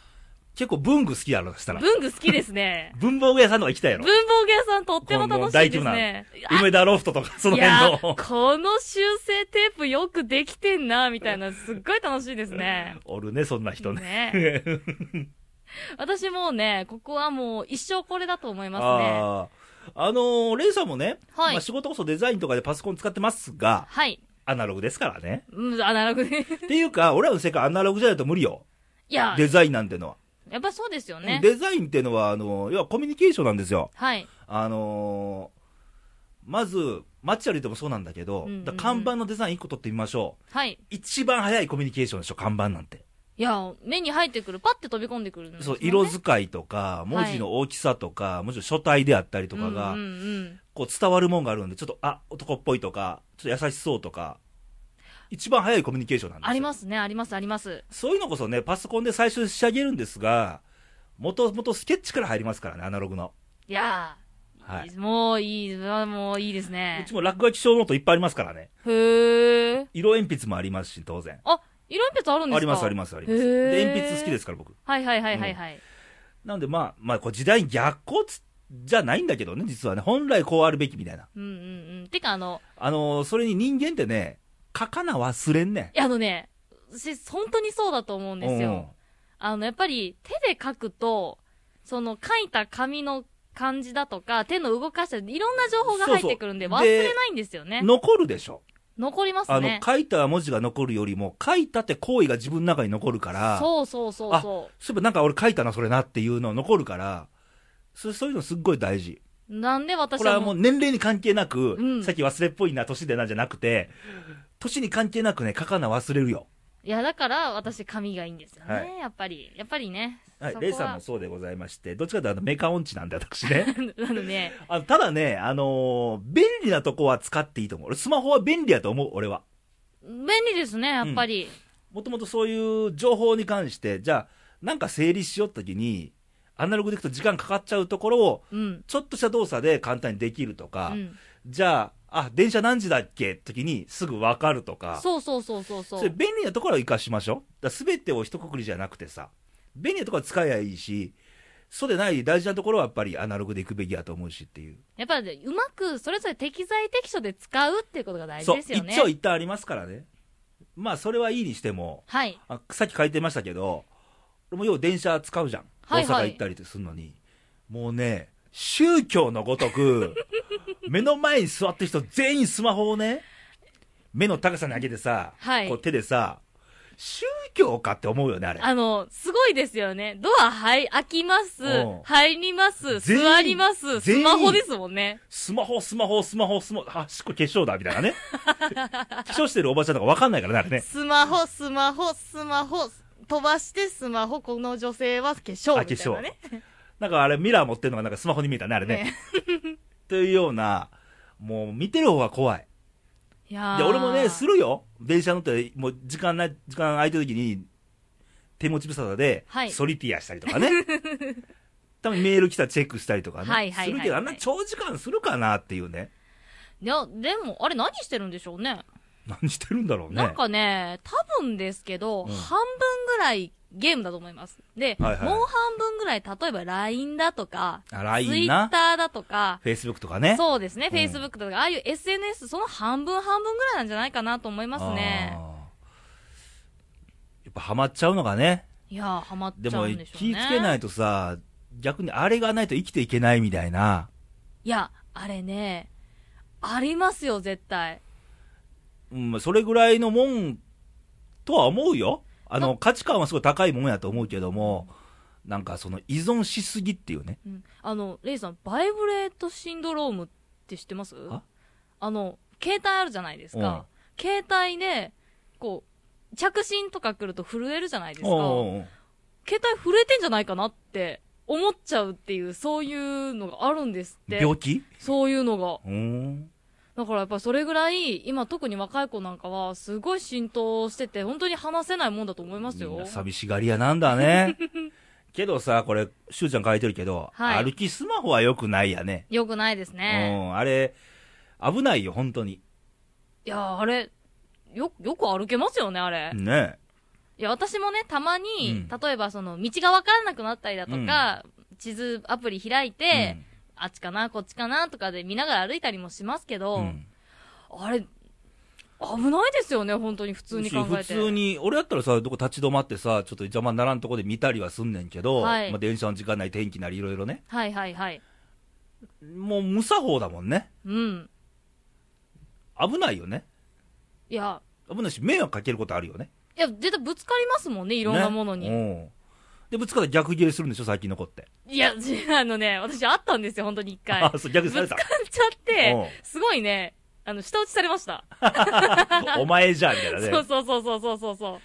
[0.55, 1.81] 結構文具好きやろ、そしたら。
[1.81, 2.93] 文具好きですね。
[2.99, 4.05] 文房具屋さんとか行きたいやろ。
[4.05, 6.25] 文房具屋さんとっても楽しいですね。
[6.59, 8.15] 梅田ロフトとか、その辺の。
[8.15, 12.97] この修正テープよくできてんな、みたいな、すっごい楽しいですね。
[13.05, 14.31] おるね、そんな人ね。
[14.33, 15.27] ね
[15.97, 19.09] 私もうね、ここはもう一生これだと思いますね。
[19.11, 19.47] あ
[19.93, 20.07] あ。
[20.07, 24.19] あのーレイさんもね、はいまあ仕事こそデザインとかでパソコン使ってますが、はい。
[24.45, 25.43] アナログですからね。
[25.51, 26.39] うん、アナログで。
[26.39, 28.65] っていうか、俺らの世界アナログじゃないと無理よ。
[29.09, 30.15] いや、デザインなんてのは。
[30.49, 31.39] やっぱそうですよね。
[31.41, 33.91] デザインっていうのは、あの、要はコミュニケーションなんですよ。
[33.95, 34.27] はい。
[34.47, 35.65] あのー
[36.45, 40.55] まず、街歩いてもそうなんだけど、うんうんうん看板のデザイン1個取ってみましょう。
[40.55, 40.77] はい。
[40.89, 43.03] 一番早いコミュニケーションでしょ、看板なんて。
[43.37, 45.77] いや、目に入ってくる、パッて飛び込んでくるんですそう。
[45.81, 54.39] 色使いとか、文字の大きさとか、もちろん書体であったりとかが、うんうんうんこう伝わるもんがあるんで、ちょっと、あ、男っぽいとか、ちょっと優しそうとか、
[55.29, 56.51] 一番早いコミュニケーションなんですよ。
[56.51, 57.83] ありますね、あります、あります。
[57.89, 60.61] そういうのこそね、パソコンで最初仕上げるんですが、
[61.17, 63.33] もともとスケッチから入りますからね、アナログの。
[63.67, 64.95] いやー、はい。
[64.97, 67.13] もういい、あもういいですうねち。
[67.13, 68.69] も落書き小ノートいっぱいありますからね。
[68.85, 69.87] へー。
[69.93, 71.39] 色鉛筆もありますし、当然。
[71.43, 71.59] あ、
[71.89, 72.57] 色鉛筆あるんですか？
[72.57, 73.37] あります、あります、あります。
[73.39, 74.75] で、鉛筆好きですから、僕。
[74.83, 75.79] はいはいはいはいはい。
[76.43, 80.01] なんで、まあ、まあ、こう時代に逆行つじゃないんだけどね、実はね。
[80.01, 81.27] 本来こうあるべきみたいな。
[81.35, 82.07] うんうんうん。
[82.09, 84.39] てかあの、あのーそれに人間ってね、
[84.77, 86.49] 書かな忘れんねいやあのね、
[86.91, 88.41] 私、本当にそうだと思うんん。
[88.41, 88.93] ですよ。
[89.37, 91.37] あの、やっぱり手で書くと、
[91.83, 97.87] その書いた紙の感じだとか、手の動かしたり、いろんな情報が入ってくるんで、忘れないんですよねうん。。
[97.87, 98.61] 残るでしょ。
[98.97, 99.81] 残りますあのね、。
[99.85, 107.27] 書いた文字が残るよりも、書いたって行為が自分の中に残るから、そうそうそうそそういえばなんか俺書いたな、それなっていうの残るから、
[107.93, 109.21] そそういうのすっごい大事。
[109.49, 109.55] う。
[109.59, 113.89] なんで私これははもう、年齢に関係なく、うんさっき忘れっぽいな、年でなじゃなくて、
[114.59, 116.47] 年に関係なくね、書かな忘れるよ。
[116.83, 118.73] いや、だから私紙がいいんですよね。
[118.73, 120.21] はいやっぱり、やっぱりね。
[120.39, 123.65] はいレイさんもそうでございまして、どっちかというとあのメカ音痴なんで、私ね。
[124.07, 127.87] あのね、 あのただね、あのー便利なとこは使っていいと思う。
[127.87, 129.41] 俺、スマホは便利やと思う、俺は。
[130.03, 131.47] 便利ですね、やっぱり。
[131.91, 134.27] もともとそういう情報に関して、じゃあ、
[134.61, 136.13] なんか整理しよった時に、
[136.55, 138.83] アナログでいくと時間かかっちゃうところを、うん。
[138.85, 141.17] ちょっとした動作で簡単にできるとか、うん。
[141.47, 143.35] じゃあ、あ、電車何時だっけ？
[143.35, 146.13] 時にすぐ分かるとか、そうそうそうそうそそれう。
[146.15, 147.69] 便利なところは活かしましょう。
[147.69, 149.29] すべてを一括りじゃなくてさ、
[149.75, 151.13] 便利なところは使えばいいし、
[151.69, 154.77] そうでない大事なところはやっぱりアナログでいくべきやと思うしっていう。
[154.95, 158.93] やっぱり、うまく、それぞれ適材適所で使うっていうことが大事ですよね。
[158.93, 160.05] 一長一短ありますからね。
[160.77, 162.39] まあ、それはいいにしても、はい。
[162.47, 163.83] あさっき書いてましたけど、
[164.51, 165.63] 俺もよう電車使うじゃん。
[165.85, 167.13] はいはい大阪行ったりするのに。
[167.69, 170.15] もうね、宗教のごとく、
[170.89, 173.21] 目の前に座ってる人全員スマホをね、
[174.13, 176.39] 目の高さに上げてさ、はいこう手でさ、
[176.97, 178.59] 宗教かって思うよね、あれ。
[178.61, 180.17] あの、すごいですよね。
[180.21, 182.01] ドア、はい、開きますうん。
[182.03, 182.99] 入ります。
[182.99, 183.99] 全員座ります。
[183.99, 185.19] スマホですもんね。
[185.29, 188.13] スマホ、スマホ、スマホ、スマホ、あ、しっこ化粧だ、みたいなね。
[188.39, 190.79] 化粧してるおばちゃんとかわかんないからね、あれね。
[190.81, 192.89] スマホ、スマホ、スマホ、
[193.27, 196.37] 飛ばしてスマホ、この女性は化粧みたいなね。
[196.99, 199.13] なんかあれミラー持ってるのがなんかスマホに見えたね、あれね。
[199.51, 200.89] ねというような、
[201.39, 202.67] もう見てる方が怖い。
[203.49, 204.85] いや俺もね、するよ。
[204.99, 207.63] 電車乗って、もう時間ない、時間空いた時に、
[208.57, 210.69] 手持ち無沙汰で、はいソリティアしたりとかね。
[212.01, 213.49] たまにメール来たらチェックしたりとかね。
[213.49, 216.11] はいはいはいはいするけど、あんな長時間するかなっていうね。
[216.81, 218.81] いや、でも、あれ何してるんでしょうね。
[219.27, 220.15] 何してるんだろうね。
[220.15, 224.57] なんかね、多分ですけど、うん半分ぐらいゲームだと思います。
[224.75, 227.81] で、はいはいもう半分ぐらい、例えば LINE だとか。
[227.89, 230.35] Twitter だとか、Facebook とかね。
[230.37, 235.37] そうですね、うん Facebook とか、ああいう SNS、その半分半分ぐらいなんじゃないかなと思いますね。
[237.43, 238.65] やっぱハマっちゃうのがね。
[238.89, 240.33] いやー、ハマっでもちゃうんでしょうね。
[240.33, 241.37] 気ぃつけないとさ、
[241.79, 244.09] 逆にあれがないと生きていけないみたいな。
[244.63, 245.89] いや、あれね、
[246.61, 248.01] ありますよ、絶対。
[249.11, 250.57] うん、それぐらいのもん
[251.45, 252.23] とは思うよ。
[252.47, 254.87] あの、価値観はすごい高いもんやと思うけども、
[255.45, 257.39] なんかその依存しすぎっていうね。
[257.45, 260.27] うん、あの、レイさん、バイブレートシンドロームっ
[260.67, 261.15] て知ってます？
[261.29, 261.43] あ？
[261.99, 263.85] あの、携帯あるじゃないですか。
[264.19, 265.11] 携帯で、
[265.59, 265.83] こ
[266.31, 268.29] う、着信とか来ると震えるじゃないですか。
[268.29, 274.37] 携帯震えてんじゃないかなって思っちゃうっていう、そういうのがあるんですって。
[274.37, 274.83] 病気？
[274.99, 275.79] そういうのが。
[276.95, 283.05] だからやっぱりそれぐらい、今特に若い子なんかは、すごい浸透してて、本当に話せないもんだと思いますよ。
[283.05, 284.57] 寂しがり屋なんだね。
[285.33, 289.25] けどさ、これ、しゅうちゃん書いてるけど、はい歩きスマホは良くないやね。
[289.29, 290.31] よくないですね。
[290.49, 290.95] うん、あれ、
[291.61, 292.53] 危ないよ、本当に。
[292.53, 292.61] い
[293.43, 294.09] や、あれ、
[294.73, 296.31] よ、よく歩けますよね、あれ。
[296.33, 296.79] ね
[297.37, 301.43] いや、私もね、たまに、うん例えばその、道がわからなくなったりだとか、
[301.77, 303.37] 地図アプリ開いて、
[303.75, 307.05] あっちかな、こっちかな、とかで見ながら歩いたりもしますけど、うんうん
[307.77, 311.13] あれ、危ないですよね、本当に普通に考えて。
[311.13, 317.43] 普通に、俺やったらさ、どこ立ち止まってさ、ちょっと邪魔にならんとこで見たりはすんねんけど、はいまあ、電車の時間ない天気なりいろいろね。
[317.47, 318.21] はいはいはい。
[319.35, 320.71] もう無作法だもんね。
[320.85, 321.29] うん。
[322.79, 323.45] 危ないよね。
[324.29, 326.29] いや、危ないし、迷惑かけることあるよね。
[326.57, 328.69] いや、絶対ぶつかりますもんね、いろんなものに。
[328.69, 329.14] ねうん
[329.69, 331.47] で、ぶつかったら逆ギレするんでしょ、最近の子って。
[331.67, 334.21] いや、じ あのね、私あったんですよ、本当に一回。
[334.21, 335.13] あ、そう、逆にされたぶつか。
[335.15, 338.23] っちゃってうん、すごいね、あの、下打ちされました。
[339.39, 340.29] お前じゃん、みたいなね。
[340.29, 341.61] そうそうそうそうそうそうそ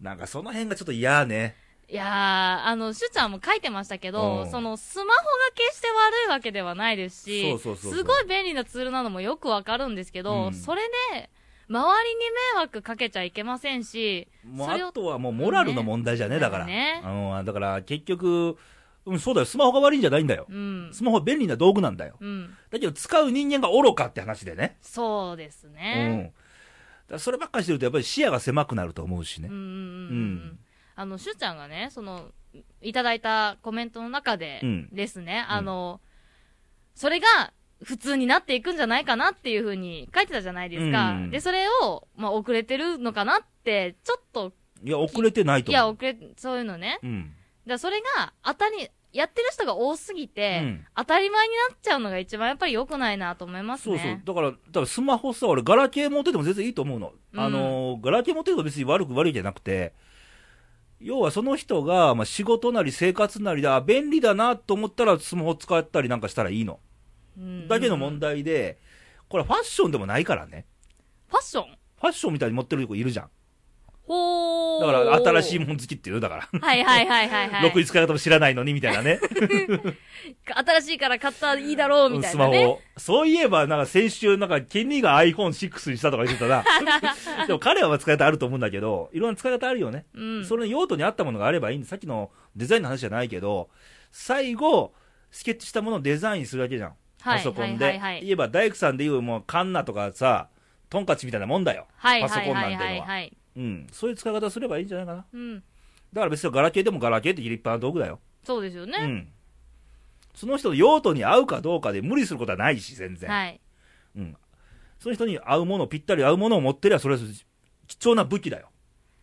[0.00, 0.02] う。
[0.02, 1.56] なんかその辺がちょっと嫌ね。
[1.90, 5.24] いやー、あの、しゅちゃんも書いてましたけど、うんその、スマホが
[5.56, 11.30] 決して悪いわけではないですし、そうそうそうそうすごい便利なツールなのもよくわかるんですけど、うんそれで、
[11.70, 12.20] 周りに
[12.56, 16.66] 迷惑かけちゃいけませんし、もうそれをあとはもうモラルの問題じゃね、ねだから。
[16.66, 18.56] ねうん、だから結局、
[19.06, 20.46] うん、そうだよ、スマホが悪いんじゃないんだよ。
[20.50, 20.90] うん。
[20.92, 22.16] スマホは便利な道具なんだよ。
[22.20, 22.50] うん。
[22.70, 24.78] だけど使う人間が愚かって話でね。
[24.82, 25.74] そうですうん。
[25.74, 26.32] ね。
[27.06, 29.54] だからそればっかりしてるとやっぱり視野が狭くなると思うしねうん。
[29.54, 29.70] うんうんうん。
[29.70, 30.58] うん
[30.96, 32.30] あの、しゅちゃんがね、その、
[32.82, 36.00] いただいたコメントの中でうんですね、あの、
[36.94, 41.12] それが普通になっていくんじゃないかなっていうふうに書いてたじゃないですか。
[41.12, 45.94] うんで、それを、まあ、遅れてるのかなって、ちょっと、いや、遅れてないといや、思う。
[45.94, 46.98] 遅れ、そういうのね。
[47.02, 47.32] うん。
[47.66, 54.22] だそれが、当たり、やってる人が多すぎて、うん当たり前になっちゃうのが一番やっぱり良くないなと思いますそうね。
[54.24, 54.36] そう。
[54.36, 57.12] だから、だからスマホさ、俺、ガラケー持ってても全然いいと思うの。
[57.32, 59.94] うんあのー、ガラケー持ってると別に悪く悪いじゃなくて、
[61.00, 66.78] 要はその人が、まあ、仕事なり生活なりで、あ、便利だなと思ったらスマホ使ったりなんかしたらいいの。
[67.36, 68.78] うんだけの問題で、
[69.28, 70.66] これファッションでもないからね。
[71.28, 71.66] ファッション？
[72.00, 73.30] ファッションみたいに持ってる子いるじゃん。
[74.06, 74.86] ほー。
[74.86, 76.60] だから、新しいももん好きっていう、だから。
[76.60, 77.62] はいはいはいはいはい。
[77.62, 79.20] ろくに使い方も知らないのに、みたいなね。
[80.44, 82.66] 新しいから買ったらいいだろうみたスマいなね。
[82.66, 82.80] ホ。
[82.96, 86.64] そういえば、なんか先週、なんか、ケニーが iPhone6 にしたとか言ってたな。
[87.46, 90.06] でも彼は使い方あると思うんだけど、いろんな使い方あるよね。
[90.14, 90.44] うん。
[90.44, 93.68] それの用途に合ったものがあればいいんで、さっきのデザインの話じゃないけど、
[94.10, 94.92] 最後、
[95.30, 96.94] スケッチしたものをデザインするだけじゃん。
[97.22, 97.84] はいパソコンで。
[97.84, 100.48] はいはいはい言えば、大工さんで言う、もう、カンナとかさ、
[100.88, 101.86] トンカチみたいなもんだよ。
[101.96, 102.90] はいパソコンなはいはいんてのは。
[102.90, 103.36] はいはい。
[103.56, 103.86] うん。
[103.92, 105.24] そういう使い方すればいいんじゃないかな。
[105.32, 105.58] うん。
[105.58, 105.62] だ
[106.20, 108.20] から別にガラケーでもガラケーって立派な道具だよ。
[108.44, 108.98] そうですよね。
[109.00, 109.28] うん。
[110.34, 113.30] その人の用途に合うかどうかで無理することはないし、全然。
[113.30, 113.60] はい。
[114.16, 114.36] うん。
[114.98, 117.20] その人に合うもの、ぴったり合うものを持ってりゃ、それは
[117.86, 118.70] 貴重な武器だよ。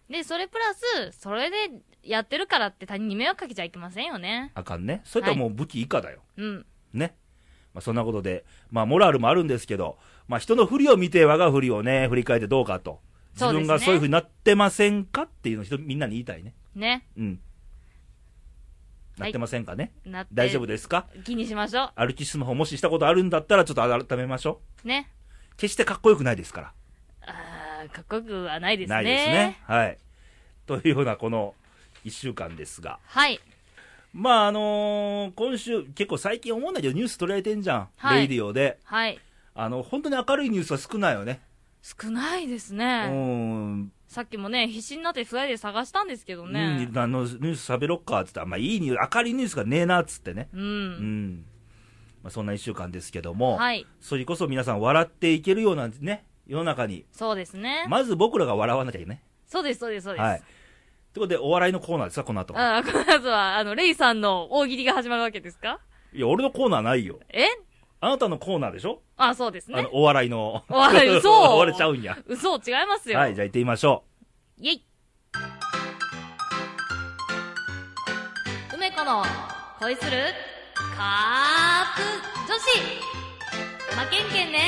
[0.10, 1.58] で、それプラス、それで
[2.04, 4.52] やってるからって他人に迷惑かけちゃいけませんよね。
[4.56, 5.02] あかんね。
[5.04, 6.22] それとはもう武器以下だよ。
[6.38, 6.66] うん。
[6.94, 7.16] ね。
[7.78, 13.00] まあ、そんなことで、まあ、モラルもあるんですけど、まあ、人の不利を見て、我が不利をね、振り返ってどうかと。
[13.36, 16.56] 自分がそういうふうになってませんかっていうのを人、みんなに言いたいね。
[16.74, 17.06] ね。
[17.16, 17.40] うん。
[19.20, 19.92] はないってませんかね。
[20.06, 20.32] なって。
[20.34, 21.06] 大丈夫ですか？
[21.24, 24.88] 気にしましょ歩きスマホもししたことあるんだったら、ちょっと改めましょう。
[24.88, 25.12] ね。
[25.54, 25.58] う。
[25.58, 26.74] 決してかっこよくないですから。
[27.28, 28.96] あー、かっこよくはないですね。
[28.96, 29.60] ないですね。
[29.66, 30.00] はい。
[30.66, 31.54] というようなこの
[32.04, 32.98] 一週間ですが。
[33.06, 33.40] はい。
[34.18, 37.90] まあ、あのー今週、結構最近思うんだけど、ニュース取り上げてんじゃん。
[37.98, 38.80] はいレイディオで。
[38.84, 39.20] はい。
[39.54, 41.42] あの、本当に明るいニュースは少ないよね。
[41.84, 43.10] 少ないですうね。
[43.10, 43.92] ん。
[44.08, 46.88] さっきもね、必死になってフライで探したんですけどね。
[46.90, 50.50] うん、あのニュース喋ろっかっつって、まあ、いいニュース、明るいニュースがねえなっつってね。
[50.52, 50.58] う。
[50.58, 51.46] うんん。
[52.24, 53.86] まあ、そんな一週間ですけども、はい。
[54.02, 57.86] それこそ皆さん笑っていけるようなね、世の中に、そうですね。
[57.88, 59.22] まず僕らが笑わなきゃいけない。
[59.46, 60.22] そうです、そうです、そうです。
[60.24, 60.42] はい。
[61.18, 62.54] ということで、お笑いのコーナーですか、この後。
[62.56, 65.80] あこの後は、あの、レイさんの大喜利が始まるわけですか？
[66.14, 67.20] いや、俺のコーナーないよ。
[67.30, 67.48] え？
[68.00, 69.02] あなたのコーナーでしょ？
[69.18, 69.90] あ、そうですねあの、。
[69.94, 70.64] お笑いの。
[70.70, 72.16] お笑い嘘お 笑いちゃうんや。
[72.28, 73.18] 嘘、違いますよ。
[73.18, 74.04] はい、じゃあ行ってみましょ
[74.60, 74.86] イェイ
[78.76, 79.24] 梅子の
[79.80, 80.18] 恋する
[80.96, 82.02] カープ
[82.48, 82.70] 女子
[84.06, 84.60] 負けんけんね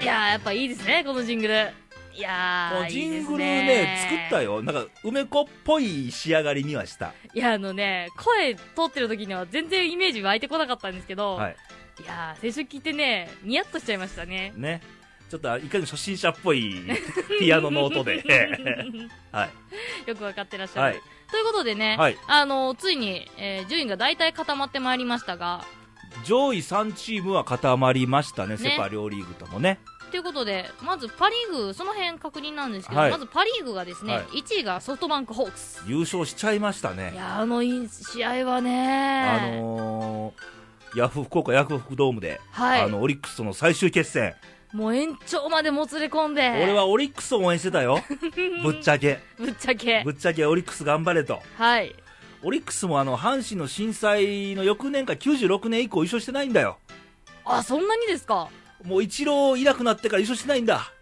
[0.00, 1.70] いやー、やっぱいいですね、このジングル。
[2.16, 4.62] いやジングルねね作ったよ。
[4.62, 7.12] なんか、梅子っぽい仕上がりにはした。
[7.34, 11.56] いや、あのね、声通ってる時には全然イメージ湧いてこなかったんですけど、はい。
[12.02, 14.52] いやー、先週聞いてね、ニヤッとしちゃいましたね。
[14.56, 14.82] ね。
[15.28, 16.82] ちょっと、いかに初心者っぽい
[17.38, 18.22] ピアノの音で。
[19.32, 19.48] は
[20.06, 20.08] い。
[20.08, 20.80] よくわかってらっしゃる。
[20.82, 21.00] はい。
[21.30, 25.64] ということでね、はいあの、ついに、えー順位が大体固まってまいりましたが、
[26.24, 29.80] 上位3チームは固まりましたね、ねセ・パ両リーグともね。
[30.10, 35.82] ということで、まずパ・リーグ、その辺確認なんですけど、はいまずパ・リーグがですね、はい1位がソフトバンクホークス。
[35.86, 37.12] 優勝しちゃいましたいね。
[37.16, 44.34] や、あのい試合はね、あのー、ヤフー福岡ヤフー福ドームで、はいあの、オリックスとの最終決戦。
[44.72, 46.48] もう延長までもつれ込んで。
[46.62, 48.00] 俺はオリックスを応援してたよ。
[48.62, 49.20] ぶっちゃけ。
[49.38, 50.12] ぶっちゃけぶ。
[50.12, 51.40] っちゃけオリックス頑張れと。
[51.56, 51.94] はい。
[52.42, 56.78] オリックスもあの、阪神の震災の翌年か96年以降優勝してないんだよ。
[57.44, 58.48] あ、そんなにですか？
[58.86, 60.78] もう一郎いなくなってから優勝してないんだ。
[60.78, 60.92] は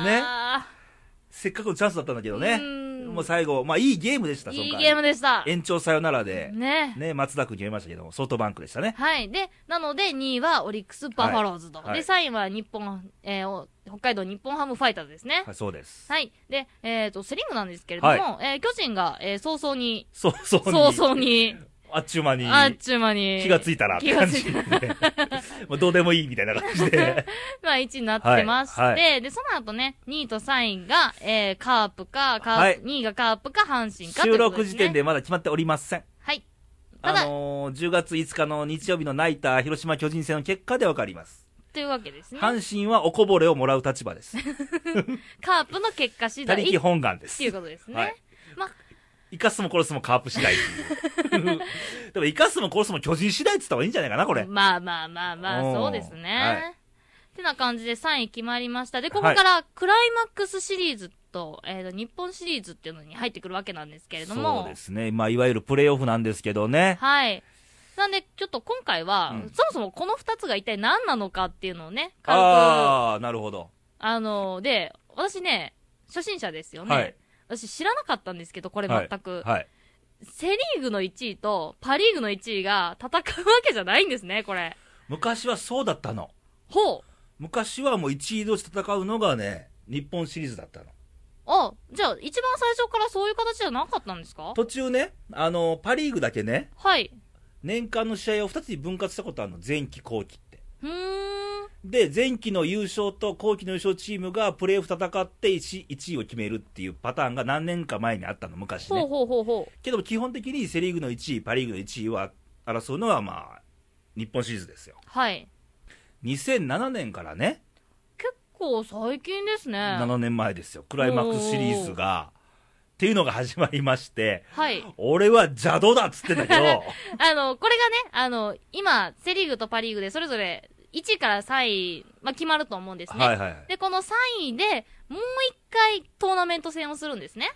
[0.00, 0.02] あ。
[0.04, 0.66] ね
[1.30, 2.58] せっかくのチャンスだったんだけどね。
[2.60, 5.42] うんもう最後、まあいいゲームでした、いいゲームでした。
[5.46, 6.94] 延長サヨナラで、ね。
[6.96, 8.94] ね、松田君決めましたけども、ソフトバンクでしたね。
[8.98, 9.30] はい。
[9.30, 11.78] で、なので、2位はオリックス・バファローズと。
[11.78, 15.44] はいはいで、3位は日本、えーお北海道日本ハムファイターズですね。
[15.46, 16.10] はい、そうです。
[16.10, 16.32] はい。
[16.50, 20.72] で、えっ、と、セリーグなんですけれども、はえー巨人が、えー早々に、そうそうに。
[20.72, 21.56] 早々に、
[21.92, 22.46] あっちゅう間に。
[22.46, 23.40] あっちゅう間に。
[23.42, 24.44] 気がついたらって感じ
[25.78, 27.26] どうでもいいみたいな感じで。
[27.62, 34.38] まあ、1位になってまして、はいはで、その後ね、2位と3位が、えー、カープか、カープ、はい2位がカープか、阪神かとい収。
[34.38, 34.92] 録時点。
[34.92, 36.04] でまだ決まっておりません。
[36.20, 36.42] はい。
[37.02, 41.46] ただ、あのー、10月5日の日曜日のナイター広島巨人戦の結果でわかります。
[41.72, 42.40] というわけですね。
[42.40, 44.36] 阪神はおこぼれをもらう立場です。
[45.44, 47.52] カープの結果次 他力第っ本願ですていう。
[47.52, 47.94] ことですね。
[47.94, 48.16] はい
[48.56, 48.70] まあ、
[49.36, 50.56] 生かすも殺すもカープ次第っ
[51.30, 51.60] ていう。
[52.12, 54.44] でも生かすも殺すも巨人次第って言った方がいいんじゃないかな、これ。
[54.44, 56.38] まあまあまあまあ、そうですね。
[56.38, 56.76] はい
[57.26, 59.02] ってな感じで3位決まりました。
[59.02, 64.62] で、ここからクライマックスシリーズと、えっ、と、日本シリーズっていうのに入ってくるわけなんですけれども。
[64.62, 65.10] そうですね。
[65.10, 66.96] まあ、いわゆるプレイオフなんですけどね。
[66.98, 67.42] はい。
[67.96, 73.70] なんで、ちょっと今回は、うんそもそもこの2つが一体何なのかっていうのをね、軽く、あああ、なるほど。
[74.00, 75.74] の、で、私ね、
[76.08, 76.94] 初心者ですよね。
[76.94, 77.14] はい。
[77.48, 79.42] 私知らなかったんですけど、これ全く。
[79.44, 79.68] はい。
[80.22, 83.22] セリーグの1位とパリーグの1位が戦うわ
[83.62, 84.76] けじゃないんですね、これ。
[85.08, 86.30] 昔はそうだったの。
[86.68, 87.00] ほう。
[87.38, 90.86] 昔はもう1位同士戦うのがね、日本シリーズだったの。
[91.48, 94.52] あ、じゃあ、一番最初からそういう形じゃなかったんですか？
[94.56, 97.12] 途中ね、あの、パリーグだけね、はい。
[97.62, 99.58] 年間の試合を2つに分割したことあるの。
[99.64, 100.40] 前期後期。
[101.84, 109.00] で、前期の優勝と後期の優勝チームがプレーオフ戦って 1, 1位を決めるっていうパターンが何年か前にあったの、昔ね。
[109.00, 109.82] ほうほうほう。
[109.82, 112.32] けども基本的にセリーグの1位、パリーグの1位は
[112.66, 113.62] 争うのはまあ、
[114.16, 114.96] 日本シリーズですよ。
[115.06, 115.48] はい。
[116.24, 117.62] 2007年からね、
[118.18, 119.78] 結構最近ですね。
[119.78, 120.84] 7年前ですよ。
[120.88, 122.32] クライマックスシリーズが、
[122.96, 124.82] っていうのが始まりまして、はい。
[124.96, 126.82] 俺は邪道だっつってんだけど、
[127.20, 131.66] あの、これがね、あの、今、セリーグとパリーグでそれぞれ1位から3
[131.98, 133.22] 位、まあ、決まると思うんですね。
[133.22, 133.66] はいはいはい。
[133.68, 134.12] で、この3
[134.44, 137.50] 位で、もう一回トーナメント戦をするんですね。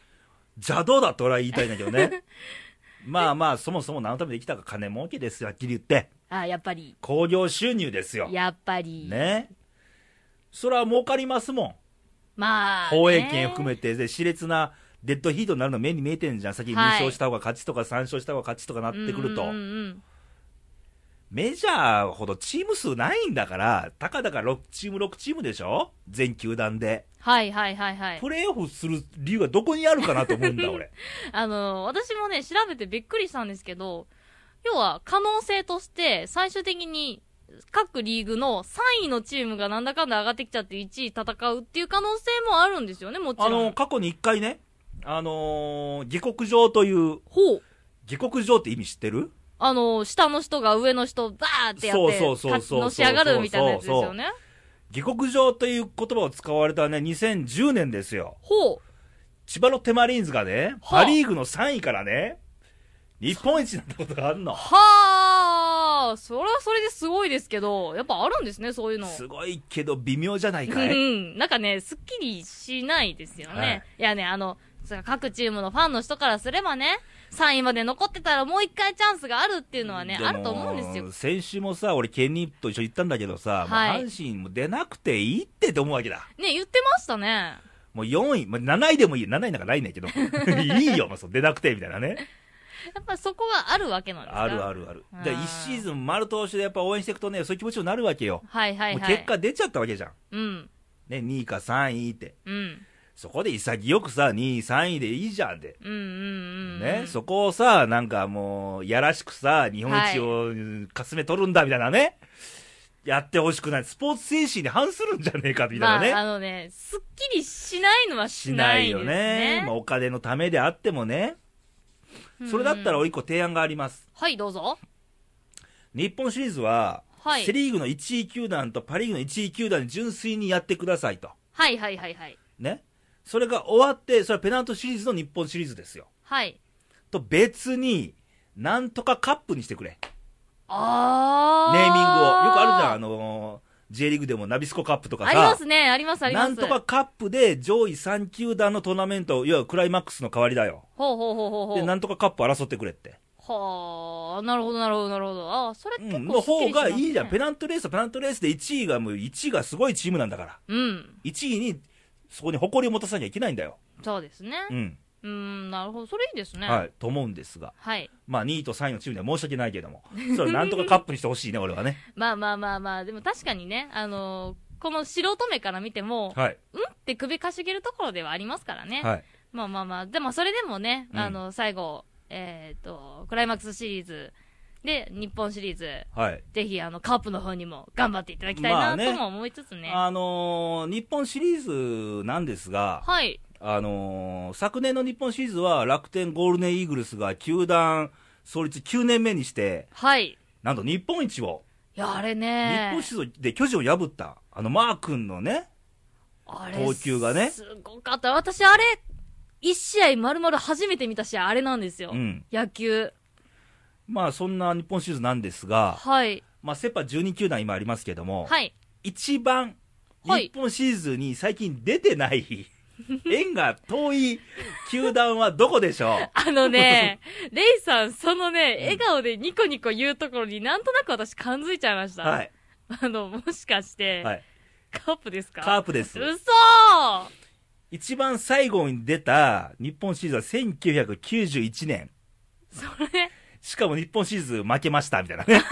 [0.59, 2.22] 邪道だと俺は言いたいんだけどね。
[3.07, 6.11] まあまあ、そもそも何のためにできたか金儲けですよ、はっきり言って。
[6.29, 6.98] あ、やっぱり。
[7.00, 8.29] 興行収入ですよ。
[8.31, 9.09] やっぱり。
[9.09, 9.48] ね。
[10.53, 11.74] それは儲かりますもん。
[12.37, 12.98] まあ、ね。
[12.98, 16.54] 放映権含めて、で、熾烈なデッドヒートになるの目に見えてんじゃん。
[16.54, 19.42] 先に2はい勝した方が勝ちとか3勝した方が勝ちとかなってくると。
[19.44, 19.58] うんうんう
[19.88, 20.02] ん
[21.32, 25.92] メジャーほどチーム数ないんだから、たかだか6チーム6チームでしょ？
[26.08, 27.06] 全球団で。
[27.20, 28.20] はいはいはいはい。
[28.20, 30.90] プレーオフする理由がどこにあるかなと思うんだ、俺。
[31.30, 34.08] あの、私もね、調べてびっくりしたんですけど、
[34.64, 37.22] 要は可能性として、最終的に
[37.70, 43.46] 各リーグの3位のチームがなんだかんだ上がってきちゃって1位戦うっていう可能性もあるんですよね、もちろん。
[43.46, 44.58] あの、過去に1回ね、
[45.04, 47.62] あのー下克上という、ほう。
[48.06, 49.30] 下克上って意味知ってる？
[49.58, 54.32] あの、下の人が上の人バーってやって、そうそうそうのし上がるみたいなやつですよね。
[54.90, 58.36] 下克上という言葉を使われたね、2010年ですよ。
[58.40, 58.78] ほう。
[59.46, 62.38] 千葉ロッテマリーンズがね、はあパリーグの3位からね、
[63.20, 64.52] 日本一になったことがあるの。
[64.54, 69.06] はあ、それはそれですごいですけど、やっぱあるんですね、そういうの。
[69.06, 71.36] すごいけど微妙じゃないかういん。
[71.36, 73.60] なんかね、すっきりしないですよね。
[73.60, 74.56] はいい、やね、あの、
[75.05, 76.98] 各チームのファンの人からすればね、
[77.33, 81.11] 3位まで残ってたらもう一回チャンスがあるっていうのはね、あると思うんですよ。
[81.12, 86.26] 先週もさ、俺、ケニーと一緒に行ったんだけどさ、はいもう阪神も出なくていいってって思うわけだ。
[86.38, 87.59] ね、言ってましたね。
[87.94, 89.24] もう4位、まあ、7位でもいい。
[89.26, 90.09] 7位なんかないねんけど。
[90.61, 92.16] いいよ、まあ、そう出なくて、みたいなね。
[92.94, 94.42] やっぱそこがあるわけなんですか？
[94.42, 95.17] あるあるあるあ。
[95.17, 98.42] ーで、1シーズン丸通しでやっぱ応援していくとね、そういう気持ちになるわけよ。
[98.48, 99.12] はいはいはい。
[99.12, 100.12] 結果出ちゃったわけじゃん。
[100.31, 100.71] うん。
[101.08, 102.35] ね、2位か3位って。
[102.46, 102.87] うん。
[103.21, 105.77] そこで潔くさ、2位、3位でいいじゃんで。
[105.83, 106.81] うんうんうん。
[106.81, 112.18] ね、そこをさ、なんかもう、やらしくさ、日本一をかすめ取るんだ、みたいなね。
[113.04, 113.85] やってほしくない。
[113.85, 116.12] スポーツ精神に反するんじゃねえか、みたいまあ、なね。
[116.14, 119.04] あのね、すっきりしないのはししなないいよね。
[119.60, 119.64] ね。
[119.66, 121.37] まあ、お金のためであってもね。
[122.50, 124.08] それだったら、うん俺一個提案があります。
[124.14, 124.79] はい、どうぞ。
[125.94, 131.33] 日本シリーズは、はいセリーグの1位球団とパリーグの1位球団に純粋にやってくださいと。
[131.52, 132.38] はいはいはいはい。
[132.58, 132.83] ね。
[133.31, 136.08] それが終わって、それはペナントシリーズの日本シリーズですよ。
[136.24, 136.58] はい。
[137.12, 138.12] と別に、
[138.56, 139.98] なんとかカップにしてくれ。
[140.66, 141.72] あー。
[141.72, 142.42] ネーミングを。
[142.42, 145.31] よくあるじゃん、あのー J リーグでもナビスコカップとかさ。
[145.31, 146.48] ありますね、あります、あります。
[146.48, 150.85] なんとかカップで上位3球団のトーナメント、いわゆるクライマックスの代わりだよ。
[150.96, 151.85] ほうほうほうほうほで、う。
[151.85, 153.14] なんとかカップ争ってくれって。
[153.38, 155.50] はあ、なるほど、なるほど、なるほど。
[155.50, 157.28] ああ、それう結ん、の方構すっきりしますねがいいじゃん。
[157.28, 160.58] ペナントレースはペナントレースで1位がもう1位がすごいチームなんだから。
[160.68, 161.20] うん。
[161.24, 161.81] 1位に、
[162.31, 163.76] そこに誇りを持たさなきゃいけないんだよ。
[164.02, 164.56] そうですね。
[164.70, 164.98] うん。
[165.22, 166.06] うーん、なるほど。
[166.06, 166.68] それいいですね。
[166.68, 166.92] はい。
[166.98, 167.74] と思うんですが。
[167.76, 168.10] はい。
[168.26, 170.02] まあ2位と3位のチームには申し訳ないけども。
[170.37, 171.98] それなんとかカップにしてほしいね、俺はね。
[172.14, 176.56] まあまあまあまあ、でも確かにね、あのーこの素人目から見ても、はい。
[176.72, 179.02] うんって首かしげるところではありますからね。
[179.02, 179.24] はい。
[179.52, 184.33] まあまあまあ、でもそれでもね、うんあの、最後、えっ、と、クライマックスシリーズ
[184.85, 186.42] で、日本シリーズ、はい。
[186.52, 189.90] ぜひ、あの、カープの方にも頑張っていただきたいな、まあねとも思いつつね。
[189.94, 193.40] あのー日本シリーズなんですが、はい。
[193.60, 198.10] あのー昨年の日本シリーズは楽天ゴールデンイーグルスが球団
[198.44, 200.38] 創立9年目にして、はい。
[200.62, 201.62] なんと日本一を、
[201.94, 205.68] いや、あれ日ね本シリーズで巨人を破った、あのマー君のね、
[206.46, 208.33] あれ投球がねすごかった。
[208.33, 208.83] 私、あれ、
[209.60, 212.12] 一試合丸々初めて見た試合、あれなんですよ。
[212.14, 212.44] うん。
[212.50, 213.12] 野球。
[214.11, 216.42] まあそんな日本シリーズなんですが、はい。
[216.63, 218.75] まあセ・パ12球団今ありますけども、はい。
[219.02, 219.77] 一番
[220.27, 222.67] はい日本シリーズに最近出てない、
[223.31, 224.40] 縁が遠い
[224.90, 226.29] 球団はどこでしょう？
[226.35, 227.21] あのね、
[227.52, 232.25] レイさん、そのね、笑顔でニコニコ言うところになんとなく私感づいちゃいました。
[232.25, 232.50] はい。
[233.00, 234.42] あの、もしかして、はい。
[234.90, 235.63] カープですか？
[235.63, 236.19] カープです。
[236.19, 236.37] 嘘
[237.92, 242.11] 一番最後に出た日本シリーズは1991年。
[242.73, 243.31] それ、
[243.61, 245.63] しかも日本シリーズ負けました、みたいなね。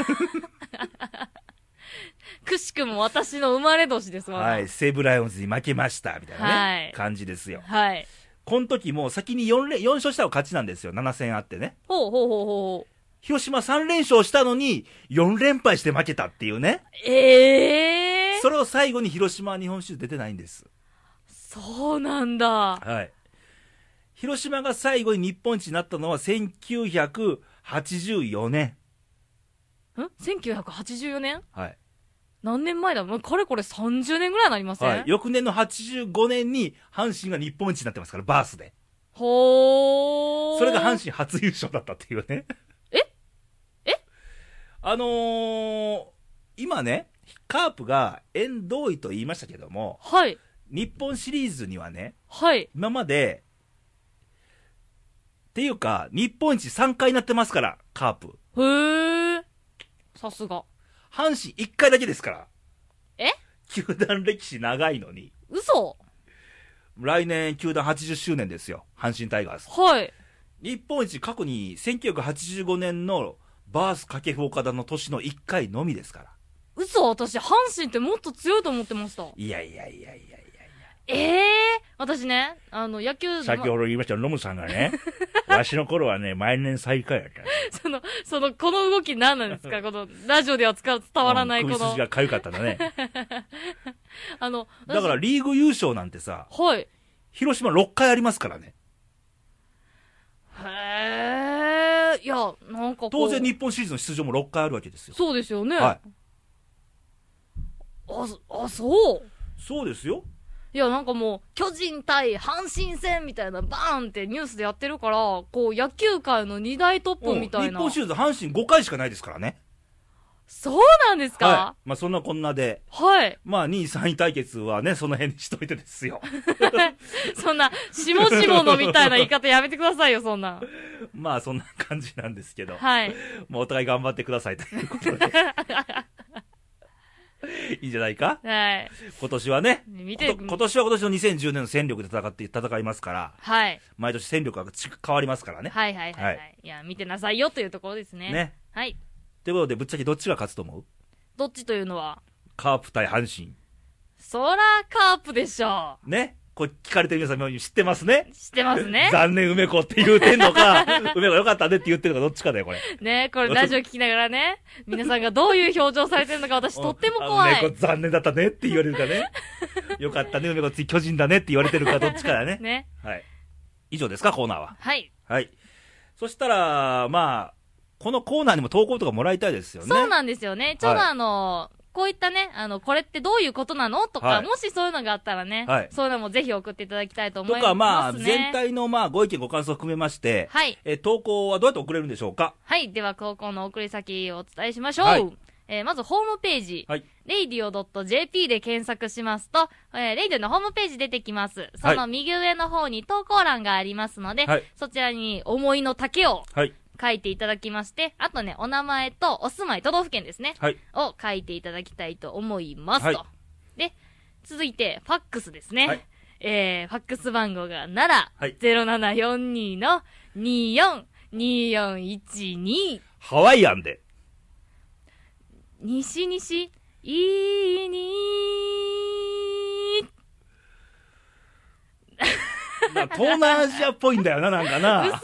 [2.45, 4.41] くしくも私の生まれ年ですわ。
[4.41, 4.69] はい。
[4.69, 7.63] 西武ライオンズに負けました、みたいなね、はい感じですよ。
[7.65, 8.07] はい。
[8.45, 10.93] この時もう先に4連、4勝したら勝ちなんですよ。
[10.93, 11.77] 7戦あってね。
[11.87, 12.95] ほうほうほうほう。
[13.21, 16.83] 広島3連勝したのに、4連敗して負けたっていうね。
[17.05, 20.65] ええー、それを最後に広島は日本シリーズ出てないんです。
[21.27, 22.49] そうなんだ。
[22.77, 23.11] はい。
[24.15, 26.19] 広島が最後に日本一になったのは
[27.69, 28.77] 1984年。
[29.97, 31.43] ん ?1984 年？
[31.53, 31.79] はい。
[32.43, 33.05] 何年前だ？
[33.05, 35.03] もうかれこれ30年ぐらいになりません、はい。
[35.07, 38.73] 翌年の85年に阪神が日本一になってますから、バースで。
[39.13, 40.59] ほー。
[40.59, 42.47] それが阪神初優勝だったっていうね。
[42.91, 42.99] え？
[43.85, 43.93] え？
[44.81, 46.05] あのー、
[46.57, 47.11] 今ね、
[47.49, 50.39] カープが縁同意と言いましたけども、はい。
[50.71, 52.71] 日本シリーズにはね、はい。
[52.75, 53.43] 今まで、
[55.59, 58.39] っていうか、日本一3回なってますから、カープ。
[58.59, 59.43] へー。
[60.15, 60.63] さすが。
[61.13, 62.47] 阪神1回だけですから。
[63.19, 63.33] え？
[63.69, 65.33] 球団歴史長いのに。
[65.51, 65.97] 嘘？
[66.97, 68.85] 来年、球団80周年ですよ。
[68.97, 69.69] 阪神タイガース。
[69.69, 70.15] はい。
[70.63, 73.35] 日本一過去に1985年の
[73.67, 76.33] バース掛布岡田の年の1回のみですから。
[76.77, 77.09] 嘘？
[77.09, 79.27] 私、阪神ってもっと強いと思ってました。
[79.35, 80.38] いやいやいやいやいや。
[81.11, 81.41] ええー、
[81.97, 84.93] 私ね、あの、野球、先ほど言いましたノムさんがね、
[85.49, 87.31] わしの頃はね、毎年最下位やっ
[87.71, 87.79] た。
[87.79, 89.81] その、その、この動き何なんですか？
[89.83, 92.79] この、ラジオでは使う、伝わらないこのうん首筋、が痒かったんだね。
[94.39, 96.87] あの、だからリーグ優勝なんてさ、私、はい。
[97.33, 98.75] 広島6回ありますからね。
[100.63, 102.37] へえ、いや、
[102.69, 105.15] なんか当然日本シリーズの出場も6回あるわけですよ。
[105.15, 105.77] そうですよね。
[105.79, 106.01] は
[108.09, 109.31] あ、そあ、そう？
[109.61, 110.25] そうですよ。
[110.79, 117.79] いや、なんかもう、巨人対阪神戦みたいな、バーンってニュースでやってるから、こう、野球界の二大トップみたいな。
[117.81, 119.61] 日本シリーズ阪神5回しかないですからね。
[120.47, 121.47] そうなんですか？
[121.49, 121.89] はい。
[121.89, 123.37] まあそんなこんなで、はい。
[123.45, 126.23] まあ2位3位対決はね、その辺にしといてですよ。
[127.35, 130.61] そんな、しもしものみたいな言い方やめてくださいよ、そんな。
[131.13, 133.15] まあそんな感じなんですけど、はい。
[133.49, 135.27] もうお互い頑張ってくださいということで。
[137.81, 138.41] いいんじゃないか？
[138.43, 138.91] はい。
[139.21, 139.85] 今年はね。
[139.87, 143.81] 見てこと今年は今年の2010年の戦力で戦って、戦いますから、はい。
[143.97, 145.71] 毎年戦力がち変わりますからね。
[145.71, 146.37] はいはいはい、はい。
[146.37, 148.33] はいいや、見てなさいよというところですね。
[148.33, 148.55] ね。
[148.73, 148.97] はい。
[149.45, 150.85] ということで、ぶっちゃけどっちが勝つと思う？
[151.37, 152.23] どっちというのは？
[152.57, 153.55] カープ対阪神。
[154.19, 154.57] そら
[154.89, 156.38] カープでしょね。
[156.59, 158.35] これ聞かれてる皆さんも知ってますねう。
[158.35, 159.11] 知ってますね。
[159.13, 160.85] 残念梅子って言うてんのか、
[161.15, 162.81] 梅子よかったねって言ってるのかどっちかだよ、これ。
[163.01, 167.75] ね、これラジオ聞きながらね、皆さんがどういう表情されてるのか私とっても怖あ梅子い。
[167.77, 169.31] 残念だったねって言われるかね。
[170.01, 172.59] よかったね、梅子次巨人だねって言われてるかどっちかだね。
[172.61, 172.89] ね。
[173.05, 173.23] はい。
[173.93, 174.77] 以上ですか、コーナーは。
[174.81, 175.13] はい。
[175.29, 175.51] はい。
[176.17, 177.55] そしたら、まあ、
[178.01, 179.89] このコーナーにも投稿とかもらいたいですよね。
[179.89, 180.77] そうなんですよね。
[180.81, 188.21] ちょうどあの、こういったね、あの、これってどういうことなのとか、はいもしそういうのがあったらね、はいそういうのもぜひ送っていただきたいと思います、とか、まあ、ね。
[188.23, 190.79] 全体のまあご意見、ご感想を含めまして、はい。
[190.85, 192.55] えー投稿はどうやって送れるんでしょうか？
[192.63, 192.93] はい。
[192.93, 195.07] では、投稿の送り先をお伝えしましょう。
[195.07, 195.37] はい
[195.71, 196.87] えーまず、ホームページ。
[196.89, 201.71] はい radio.jp で検索しますと、えー、レイディオのホームページ出てきます。
[201.75, 206.73] その右上の方に投稿欄がありますので、はいそちらに思いの丈をはい。
[207.01, 210.55] 書いていただきまして、あとね、お名前とお住まい、都道府県ですね。
[210.59, 210.77] はい。
[210.95, 213.19] を書いていただきたいと思いますと。
[213.19, 213.39] はい
[213.79, 213.95] で、
[214.43, 215.87] 続いて、ファックスですね。
[215.87, 216.05] はい
[216.41, 220.03] えー、ファックス番号がなら、はい0742の
[220.37, 224.01] 242412、ハワイアンで。
[225.81, 226.73] 西西、
[227.03, 228.13] いいに
[232.19, 232.27] な
[233.15, 235.03] 東南アジアっぽいんだよな、なんかな。
[235.03, 235.21] 嘘ミ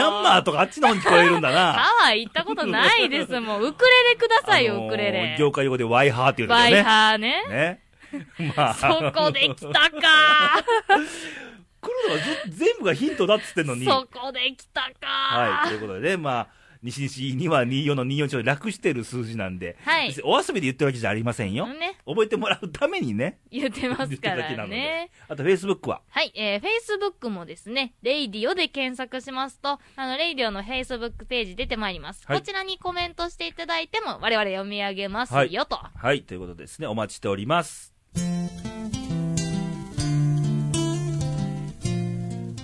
[0.00, 1.72] ャンマーとかあっちの方に聞こえるんだな。
[1.74, 3.62] ハワイ行ったことないですもん。
[3.62, 5.36] ウクレレくださいよ、あのーウクレレ。
[5.38, 6.82] 業界用語でワイハーって言うんだワイよね。
[6.82, 7.44] ハーね。
[7.48, 7.82] ね。
[8.56, 13.84] まあ、そこで来たか来るのはず全部がヒントだっつってんのに。
[13.84, 15.68] そこで来たかはい。
[15.68, 16.46] ということでね、まあ、
[16.82, 21.66] 西西には24の24ちょっと楽してる数字なんで、はいお遊びで言ってるわけじゃありませんよ。
[21.66, 25.10] ね、覚えてもらうためにね、言ってますか言ってるだけならのでね。
[25.28, 26.02] あと、Facebook は。
[26.08, 32.26] はい、えー、Facebook もですね、レイディオで検索しますと、あの、レイディオの Facebook ページ出てまいります。
[32.26, 35.76] はいこちらにコメントしていただいても、我々読み上げますはいよと。
[35.76, 36.22] はい。
[36.22, 37.94] ということですね、お待ちしております。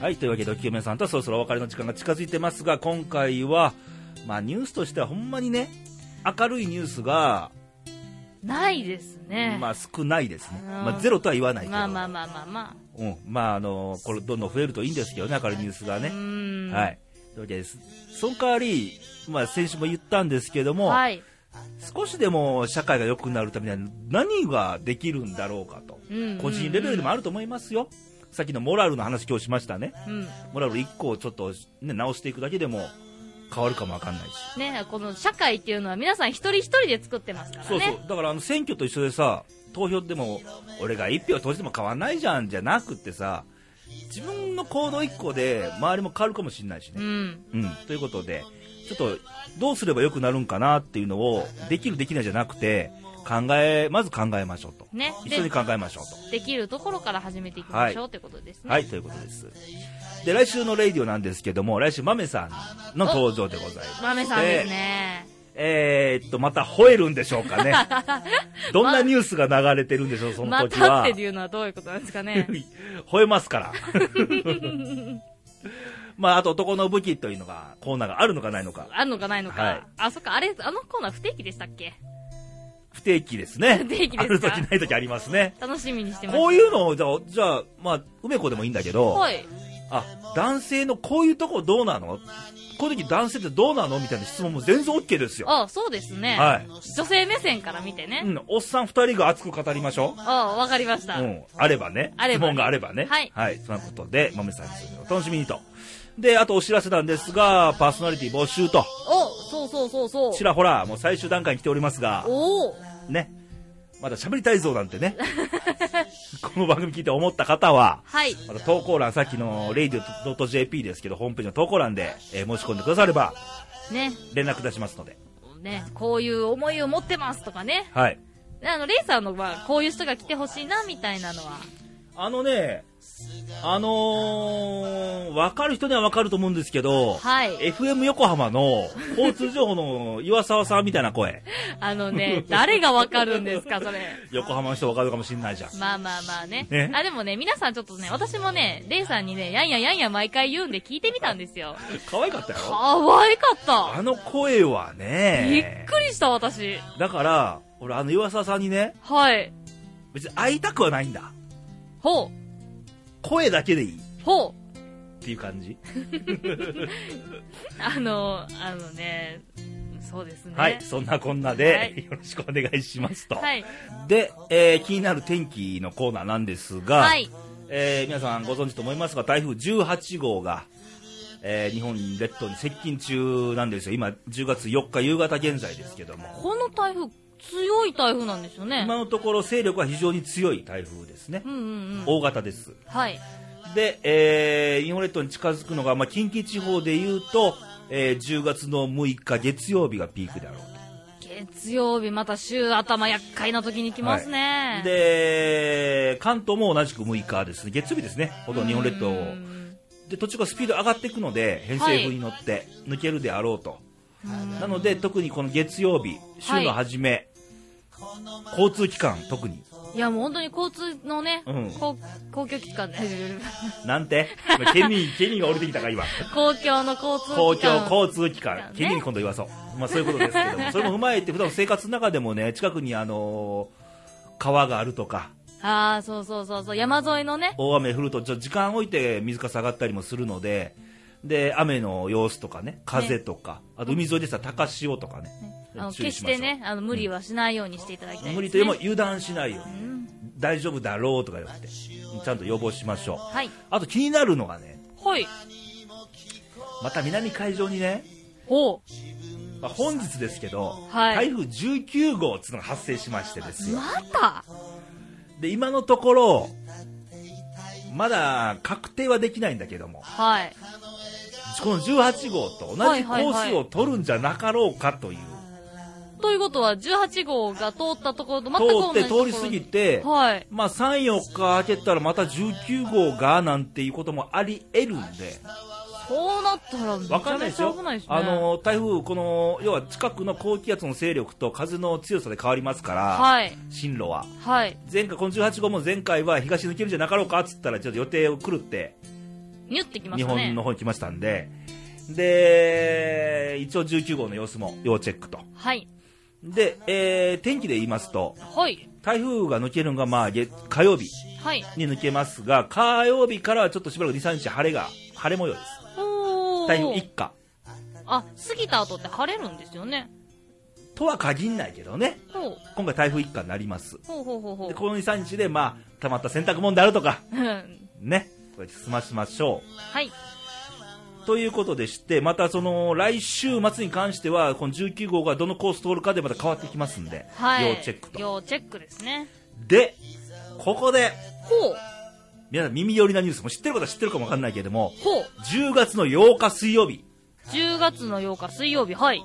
[0.01, 0.17] はい。
[0.17, 3.73] というわけで、おきめめさんとそろそろお別れの時間が近づいてますが、今回は、
[4.29, 5.71] まあ、ニュースとしてはほんまにね、
[6.39, 7.51] 明るいニュースが、
[8.45, 9.57] ないですね。
[9.59, 10.61] まあ、少ないですね。
[10.65, 11.73] うんまあ、ゼロとは言わないけど。
[11.73, 13.17] まあまあまあまあまうん。
[13.27, 16.11] まあ、あの、これどんどん増えるといいんですけどね、明るいニュースがね。
[16.75, 16.99] はい。
[17.33, 17.79] というわけです。
[18.21, 19.01] その代わり、
[19.31, 21.23] まあ、先週も言ったんですけども、はい。
[21.95, 25.99] 少しでも社会が良くなるためには何ができるんだろうかと。
[26.43, 27.89] 個人レベルでもあると思いますよ。
[28.31, 29.95] さっきのモラルの話今日しましたね。
[30.07, 30.29] うん。
[30.53, 32.87] モラル1個をちょっと、ね、直していくだけでも
[33.53, 34.59] 変わるかもわかんないし。
[34.59, 37.69] ね、この社会っていうのは皆さん一人一人で作ってますからね。
[37.69, 38.09] そうそう。
[38.09, 40.41] だからあの選挙と一緒でさ、投票でも、
[40.81, 43.45] 俺が1票投じても変わんないじゃんじゃなくってさ、
[44.09, 46.95] 自分の行動1個で周りも変わるかもしれないしね。
[46.97, 47.45] うん。
[47.55, 47.77] うん。
[47.87, 48.45] ということで、
[48.89, 49.19] ちょっと
[49.59, 52.91] どうすれば良くなるんかなっていうのを、できるできないじゃなくて、
[53.29, 54.89] 考え、まず考えましょうと。
[54.95, 55.13] ね。
[55.27, 56.31] 一緒にで、考えましょうと。
[56.31, 58.71] できるところから始めていきましょう、はいということですね。
[58.71, 59.47] はい、ということです。
[60.25, 62.49] で、来週のレイディオなんですけども、来週、豆さ
[62.95, 64.03] んの登場でございます。
[64.03, 65.39] 豆さんですね。
[65.61, 67.75] えーっと、また吠えるんでしょうかね。
[68.73, 71.03] どんなニュースが流れてるんでしょう、そのま時は。
[71.03, 72.47] たっていうのはどういうことなんですかね。
[73.11, 73.73] 吠えますから。
[76.17, 78.87] まあ、あと男の武器というのが、コーナーがあるのかないのか。
[78.93, 79.63] あるのかないのか。
[79.63, 81.93] はいあ、そっか、あれ、あのコーナー不定期でしたっけ？
[82.93, 83.79] 不定期ですね。
[83.79, 84.53] 不定期ですか？
[84.55, 85.55] ある時ない時ありますね。
[85.61, 86.43] 楽しみにしてました。
[86.43, 89.45] こういうのを、じゃあ、じゃあ、まあ、梅子でもいいんだけど、はい。
[89.91, 90.05] あ、
[90.37, 92.19] 男性のこういうとこどうなの？
[92.79, 93.99] こういう時男性ってどうなの？
[93.99, 95.51] みたいな質問も全然 OK ですよ。
[95.51, 96.37] あ、そうですね。
[96.39, 96.67] はい。
[96.97, 98.23] 女性目線から見てね。
[98.25, 101.07] うん、おっさん二人が熱く語りましょあ、わかりましう。
[101.07, 101.21] た。
[101.21, 102.13] うん、あればね。
[102.17, 103.07] あれば質問があればね。
[103.09, 103.59] はいはい。
[103.59, 105.61] そのことで、まめさんにするのをお楽しみにと。
[106.19, 110.35] で、あとお知らせなんですが、パーソナリティ募集と、お、そうそうそうそう。
[110.35, 112.77] ちらほら、もう最終段階に来ておりますが、おお
[113.09, 113.33] ね。
[114.01, 115.17] まだ喋りたいぞなんてね。
[116.43, 118.35] この番組聞いて思った方は、はい。
[118.47, 123.35] また投稿欄、さっきの radio.jp ですけど、ホームページの投稿欄で、えー申し込んでくだされば、
[123.91, 124.13] ね。
[124.35, 125.19] 連絡いたしますので。
[125.63, 125.85] ね。
[125.95, 127.91] こういう思いを持ってますとかね。
[127.93, 128.19] はい。
[128.61, 131.53] であの、レイさんのは、こういう人が来てほしいな、みたいなのは。
[132.17, 132.85] あのね、
[133.63, 137.57] あのー、わかる人にはわかると思うんですけど、はい。
[137.73, 141.43] FM 横浜の交通情報の岩沢さんみたいな声。
[141.81, 143.99] あのね、誰がわかるんですか、それ。
[144.31, 145.77] 横浜の人わかるかもしれないじゃん。
[145.79, 146.67] まあまあまあね。
[146.71, 151.75] ねあ、でもね、皆さんちょっとね、私もね、レイさんにね、やんややんや毎回言うんで聞いてみたんですよ。
[152.07, 152.59] 可愛かったよ。
[152.69, 153.95] 可愛かった。
[153.95, 156.79] あの声はびねっ、くりした、私。
[156.99, 159.53] だから、俺あの岩沢さんにね、はい。
[160.15, 161.33] 別に会いたくはないんだ。
[162.01, 162.38] ほう。
[163.23, 163.97] 声だけでいい？
[163.97, 164.55] っほ
[165.21, 165.25] う。
[165.25, 165.77] ていう感じ？
[167.81, 169.41] あの、あのね、
[170.01, 170.55] そうですね。
[170.57, 173.35] はい、そんなこんなで、はいよろしくお願いしますと。
[173.37, 173.65] はい。
[174.07, 177.31] で、えー気になる天気のコーナーなんですが、はい。
[177.69, 180.65] えー皆さんご存知と思いますが、台風18号が、
[181.43, 183.95] えー日本列島に接近中なんですよ。
[183.95, 186.25] 今、10月4日夕方現在ですけども。
[186.43, 187.09] この台風、
[187.39, 188.83] 強い台風なんですよね。
[188.85, 191.49] 今のところ勢力は非常に強い台風ですねう。
[191.49, 191.63] んうんう
[192.01, 192.05] ん。
[192.07, 192.73] 大型です。
[192.87, 193.19] はい。
[193.75, 197.55] で、えー日本列島に近づくのが、まあ、近畿地方でいうと、
[197.91, 200.69] えー10月の6日月曜日がピークであろうと。
[201.29, 204.83] 月曜日また週頭厄介な時に来ますね。
[204.85, 209.13] で、関東も同じく6日ですね、月曜日ですね、ほとんど日本列島
[210.09, 213.79] で、途中からスピード上がっていくので、偏西風に乗って抜けるであろうと。
[214.61, 217.28] なので、特にこの月曜日、週の初め、
[218.57, 219.63] 交通機関、特に。
[219.95, 221.71] いやもう本当に交通のね、うん。
[221.73, 221.97] 公
[222.31, 222.91] 公共機関、
[223.87, 224.29] なんて？
[224.73, 226.05] ケニー、ケニーが降りてきたか、今。
[226.35, 227.89] 公共の交通公機関。
[227.89, 228.57] 共交通機関。
[228.57, 229.49] ね、ケニーに今度言わそう。
[229.79, 233.89] まあそういうことですけども、 それも踏まえて、普段の生活の中でもね、近くにあのー
[234.39, 235.31] 川があるとか、
[235.63, 240.77] ああ、そうそうそうそう、山沿いのね、大雨降ると、ちょっと時間置いて水かさがったりもするので、
[241.29, 245.31] で、雨の様子とかね、風とか、あと海沿いでしたら高潮とかね。
[245.77, 249.89] あの決してね、あの無理はしないようにしていただきたいです、ね無理というも油断しないように、うん
[250.39, 253.17] 大丈夫だろうとか言って、ちゃんと予防しましょう。
[253.19, 253.51] はい。
[253.71, 255.27] あと気になるのがね、はい。
[256.81, 258.05] また南海上にね、
[258.47, 259.61] ほう。
[259.61, 263.79] まあ本日ですけど、はい台風19号っていうのが発生しましてですよ。
[263.79, 264.45] また？
[265.41, 266.49] で、今のところ、
[267.93, 270.55] まだ確定はできないんだけども、はい。
[271.63, 275.19] この18号と同じコースを取るんじゃなかろうかという、
[276.21, 280.47] ということは、18号が通ったところと全く通同じって通り過ぎて、はい。
[280.51, 285.41] まあ3、4日空けたらまた19号がなんていうこともあり得るんで、
[286.09, 288.17] そうなったら、めちわかゃめちゃんないですね。
[288.17, 293.53] あの台風、この要は近くの高気圧の勢力と風の強さで変わりますから、はい。
[293.69, 294.25] 進路は。
[294.41, 294.77] はい。
[294.91, 298.97] 前回、この18号も前回は東抜けるんじゃなかろうかっつったら、ちょっと予定を狂って、
[299.69, 300.47] ニュってきま日したね。
[300.47, 301.49] 本の方に来ましたんで、
[302.11, 305.41] で、一応19号の様子も要チェックと。
[305.55, 305.87] はい。
[306.43, 308.89] で、えー天気で言いますと、はい。
[309.03, 311.11] 台風が抜けるのがまあ月火曜日
[311.43, 311.65] はい。
[311.77, 315.67] に抜けますが、火曜日からはちょっとしばらく2、3日晴れが、晴れ模様です。
[316.67, 317.33] 台風一過。
[318.07, 320.11] あ、過ぎた後って晴れるんですよね。
[320.95, 322.19] とは限んないけどね。
[322.77, 323.99] 今回台風一過になります。
[324.05, 327.21] ほうほうほうほで、この2、3日でまあ、溜まった洗濯物であるとか、
[328.01, 328.29] ね、
[328.59, 330.09] これ済ましましょはい。
[330.09, 330.11] う。
[331.27, 337.71] ということでして、またその、来週末に関しては、この19号がどのコース通るかでまた変わってきますんで、はい。
[337.71, 338.19] 要チェックと。
[338.19, 339.29] 要チェックですね。
[339.69, 339.95] で、
[340.59, 341.13] ここで、
[341.45, 341.77] ほう。
[342.51, 345.25] 皆さん耳寄りなニュースも知ってることは知ってるかもわかんないけども、ほう。
[345.43, 347.05] 10月の8日水曜日、
[347.53, 349.23] 10月の8日水曜日、はい。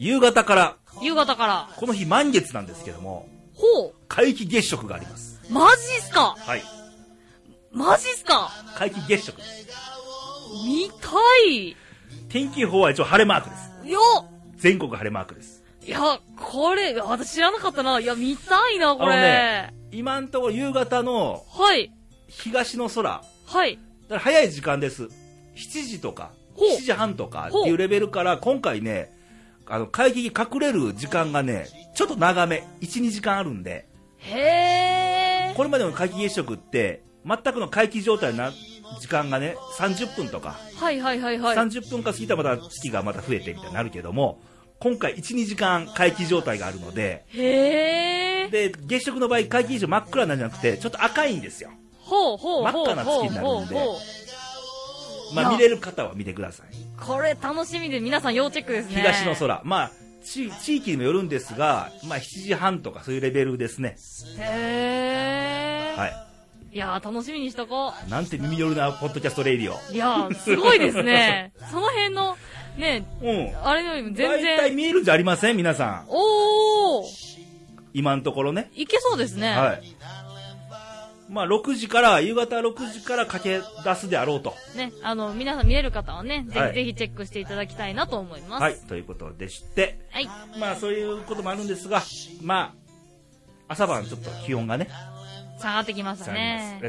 [0.00, 1.70] 夕方から、夕方から。
[1.76, 5.40] この日満月なんですけども、ほ皆既月食があります。
[5.48, 5.52] う。
[5.52, 6.34] マジっすか？
[6.36, 6.64] はい。
[7.74, 8.50] マジっすか？
[8.78, 9.66] 皆既月食です。
[10.64, 11.08] 見た
[11.50, 11.76] い
[12.28, 13.88] 天気予報は一応晴れマークです。
[13.90, 14.00] よ
[14.56, 15.64] 全国晴れマークです。
[15.84, 15.98] いや、
[16.36, 17.98] これ、私知らなかったな。
[18.00, 19.16] いや、見たいな、これ。
[19.16, 21.92] ね今んところ夕方のはい。
[22.28, 23.78] 東の空、はい。
[24.08, 25.08] だから早い時間です。
[25.56, 29.12] 7時とか、ほう7時半とかっていうレベルから、今回ね、
[29.66, 33.86] あの、皆既に隠れる時間がね、ちょっと長め、1、2時間あるんで、
[34.18, 35.54] へー。
[35.56, 38.52] これまでの皆既月食って、全くの皆既状態な
[39.00, 41.56] 時間がね、30分とか、はいはいはいはい。
[41.56, 44.40] 30分か過ぎたらまた月がまた増えてみたいになるけども、
[44.78, 48.50] 今回1、2時間皆既状態があるので、へー。
[48.50, 51.70] で、月食の場合、皆既以上真っ暗なんじゃなくて、ちょっと赤いんですよ。
[52.00, 56.66] ほうほうほうほう真っ赤な月になるんでほうほうほうまあ、見れる方は見てください。
[57.00, 58.96] これ楽しみで皆さん要チェックですね。
[58.96, 59.62] 東の空。
[59.64, 59.90] まあ、
[60.22, 63.96] 地地域にもよるんですが、まあ、7時半とかそういうレベルですね。
[64.38, 65.98] へー。
[65.98, 66.33] はい。
[66.74, 69.76] いやー、楽しみにしとこなんて耳寄るな、ポッドキャストレイディオ。
[69.76, 69.94] う。
[69.94, 71.52] いやー、すごいですね。
[71.70, 72.36] その辺の、
[72.76, 73.64] ね、うん。
[73.64, 74.76] あれよりも全大体然。
[74.76, 76.06] 見えるんじゃありません皆さん。
[76.08, 77.06] おー。
[77.92, 78.72] 今のところね。
[78.74, 79.56] いけそうですね。
[79.56, 79.82] はい。
[81.28, 84.56] まあ、6時から、夕方6時から駆け出すであろうと。
[84.74, 88.62] ね、あの、皆さん見える方はね、ぜはいひぜひチェックしていただきたいなと思います。
[88.62, 88.76] はい。
[88.88, 90.28] ということでして、はい。
[90.58, 92.02] まあ、そういうこともあるんですが、
[92.42, 92.74] ま
[93.68, 94.88] あ、朝晩ちょっと気温がね、
[95.64, 96.30] 下がってきましたす。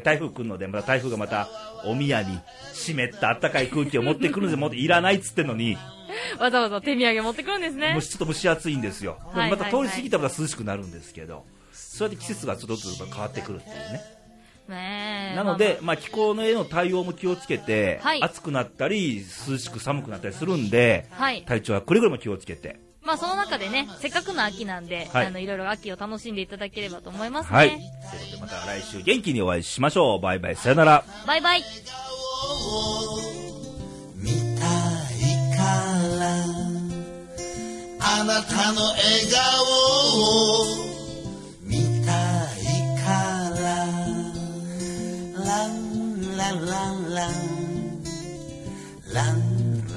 [0.03, 1.47] 台風来るので、また台風がまた、
[1.85, 2.39] お宮に
[2.73, 5.77] 湿った暖かい空気を持ってくるんで、もいらないっつってんのに、
[6.39, 8.01] わざわざ手土産持ってくるんですねもう。
[8.01, 9.17] ちょっと蒸し暑いんですよ。
[9.33, 14.01] はいまた通り過ぎたらまた涼しくなるんですけど、そうやって季節がちょっとずつ変わってくるっていうね。
[14.67, 15.35] ねえ。
[15.35, 21.43] なので、まあ、気候のへの対応も気をつけて、はい暑くなったり、涼しく寒くなったりするんで、まあ、はい。
[21.43, 22.79] 体調はくれぐれも気をつけて。
[23.05, 27.55] まあその中でね、せっかくの秋なんで、はいあの、いろいろ秋を楽しんでいただければと思いますね。
[27.55, 27.69] はい。
[27.69, 30.19] ということで、また来週元気にお会いしましょう。
[30.19, 31.03] バイバイ、さよなら。
[31.27, 31.63] バイバイ。
[34.15, 34.39] 見たい
[35.55, 35.61] か
[36.19, 36.35] ら
[37.99, 39.01] あなたの笑
[39.31, 39.41] 顔
[40.21, 40.65] を
[41.63, 42.11] 見た
[42.53, 42.65] い
[43.03, 43.05] か
[43.61, 43.65] ら
[45.43, 47.33] ランランランラン
[49.13, 49.35] ラン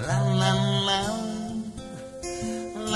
[0.06, 1.27] ランランラン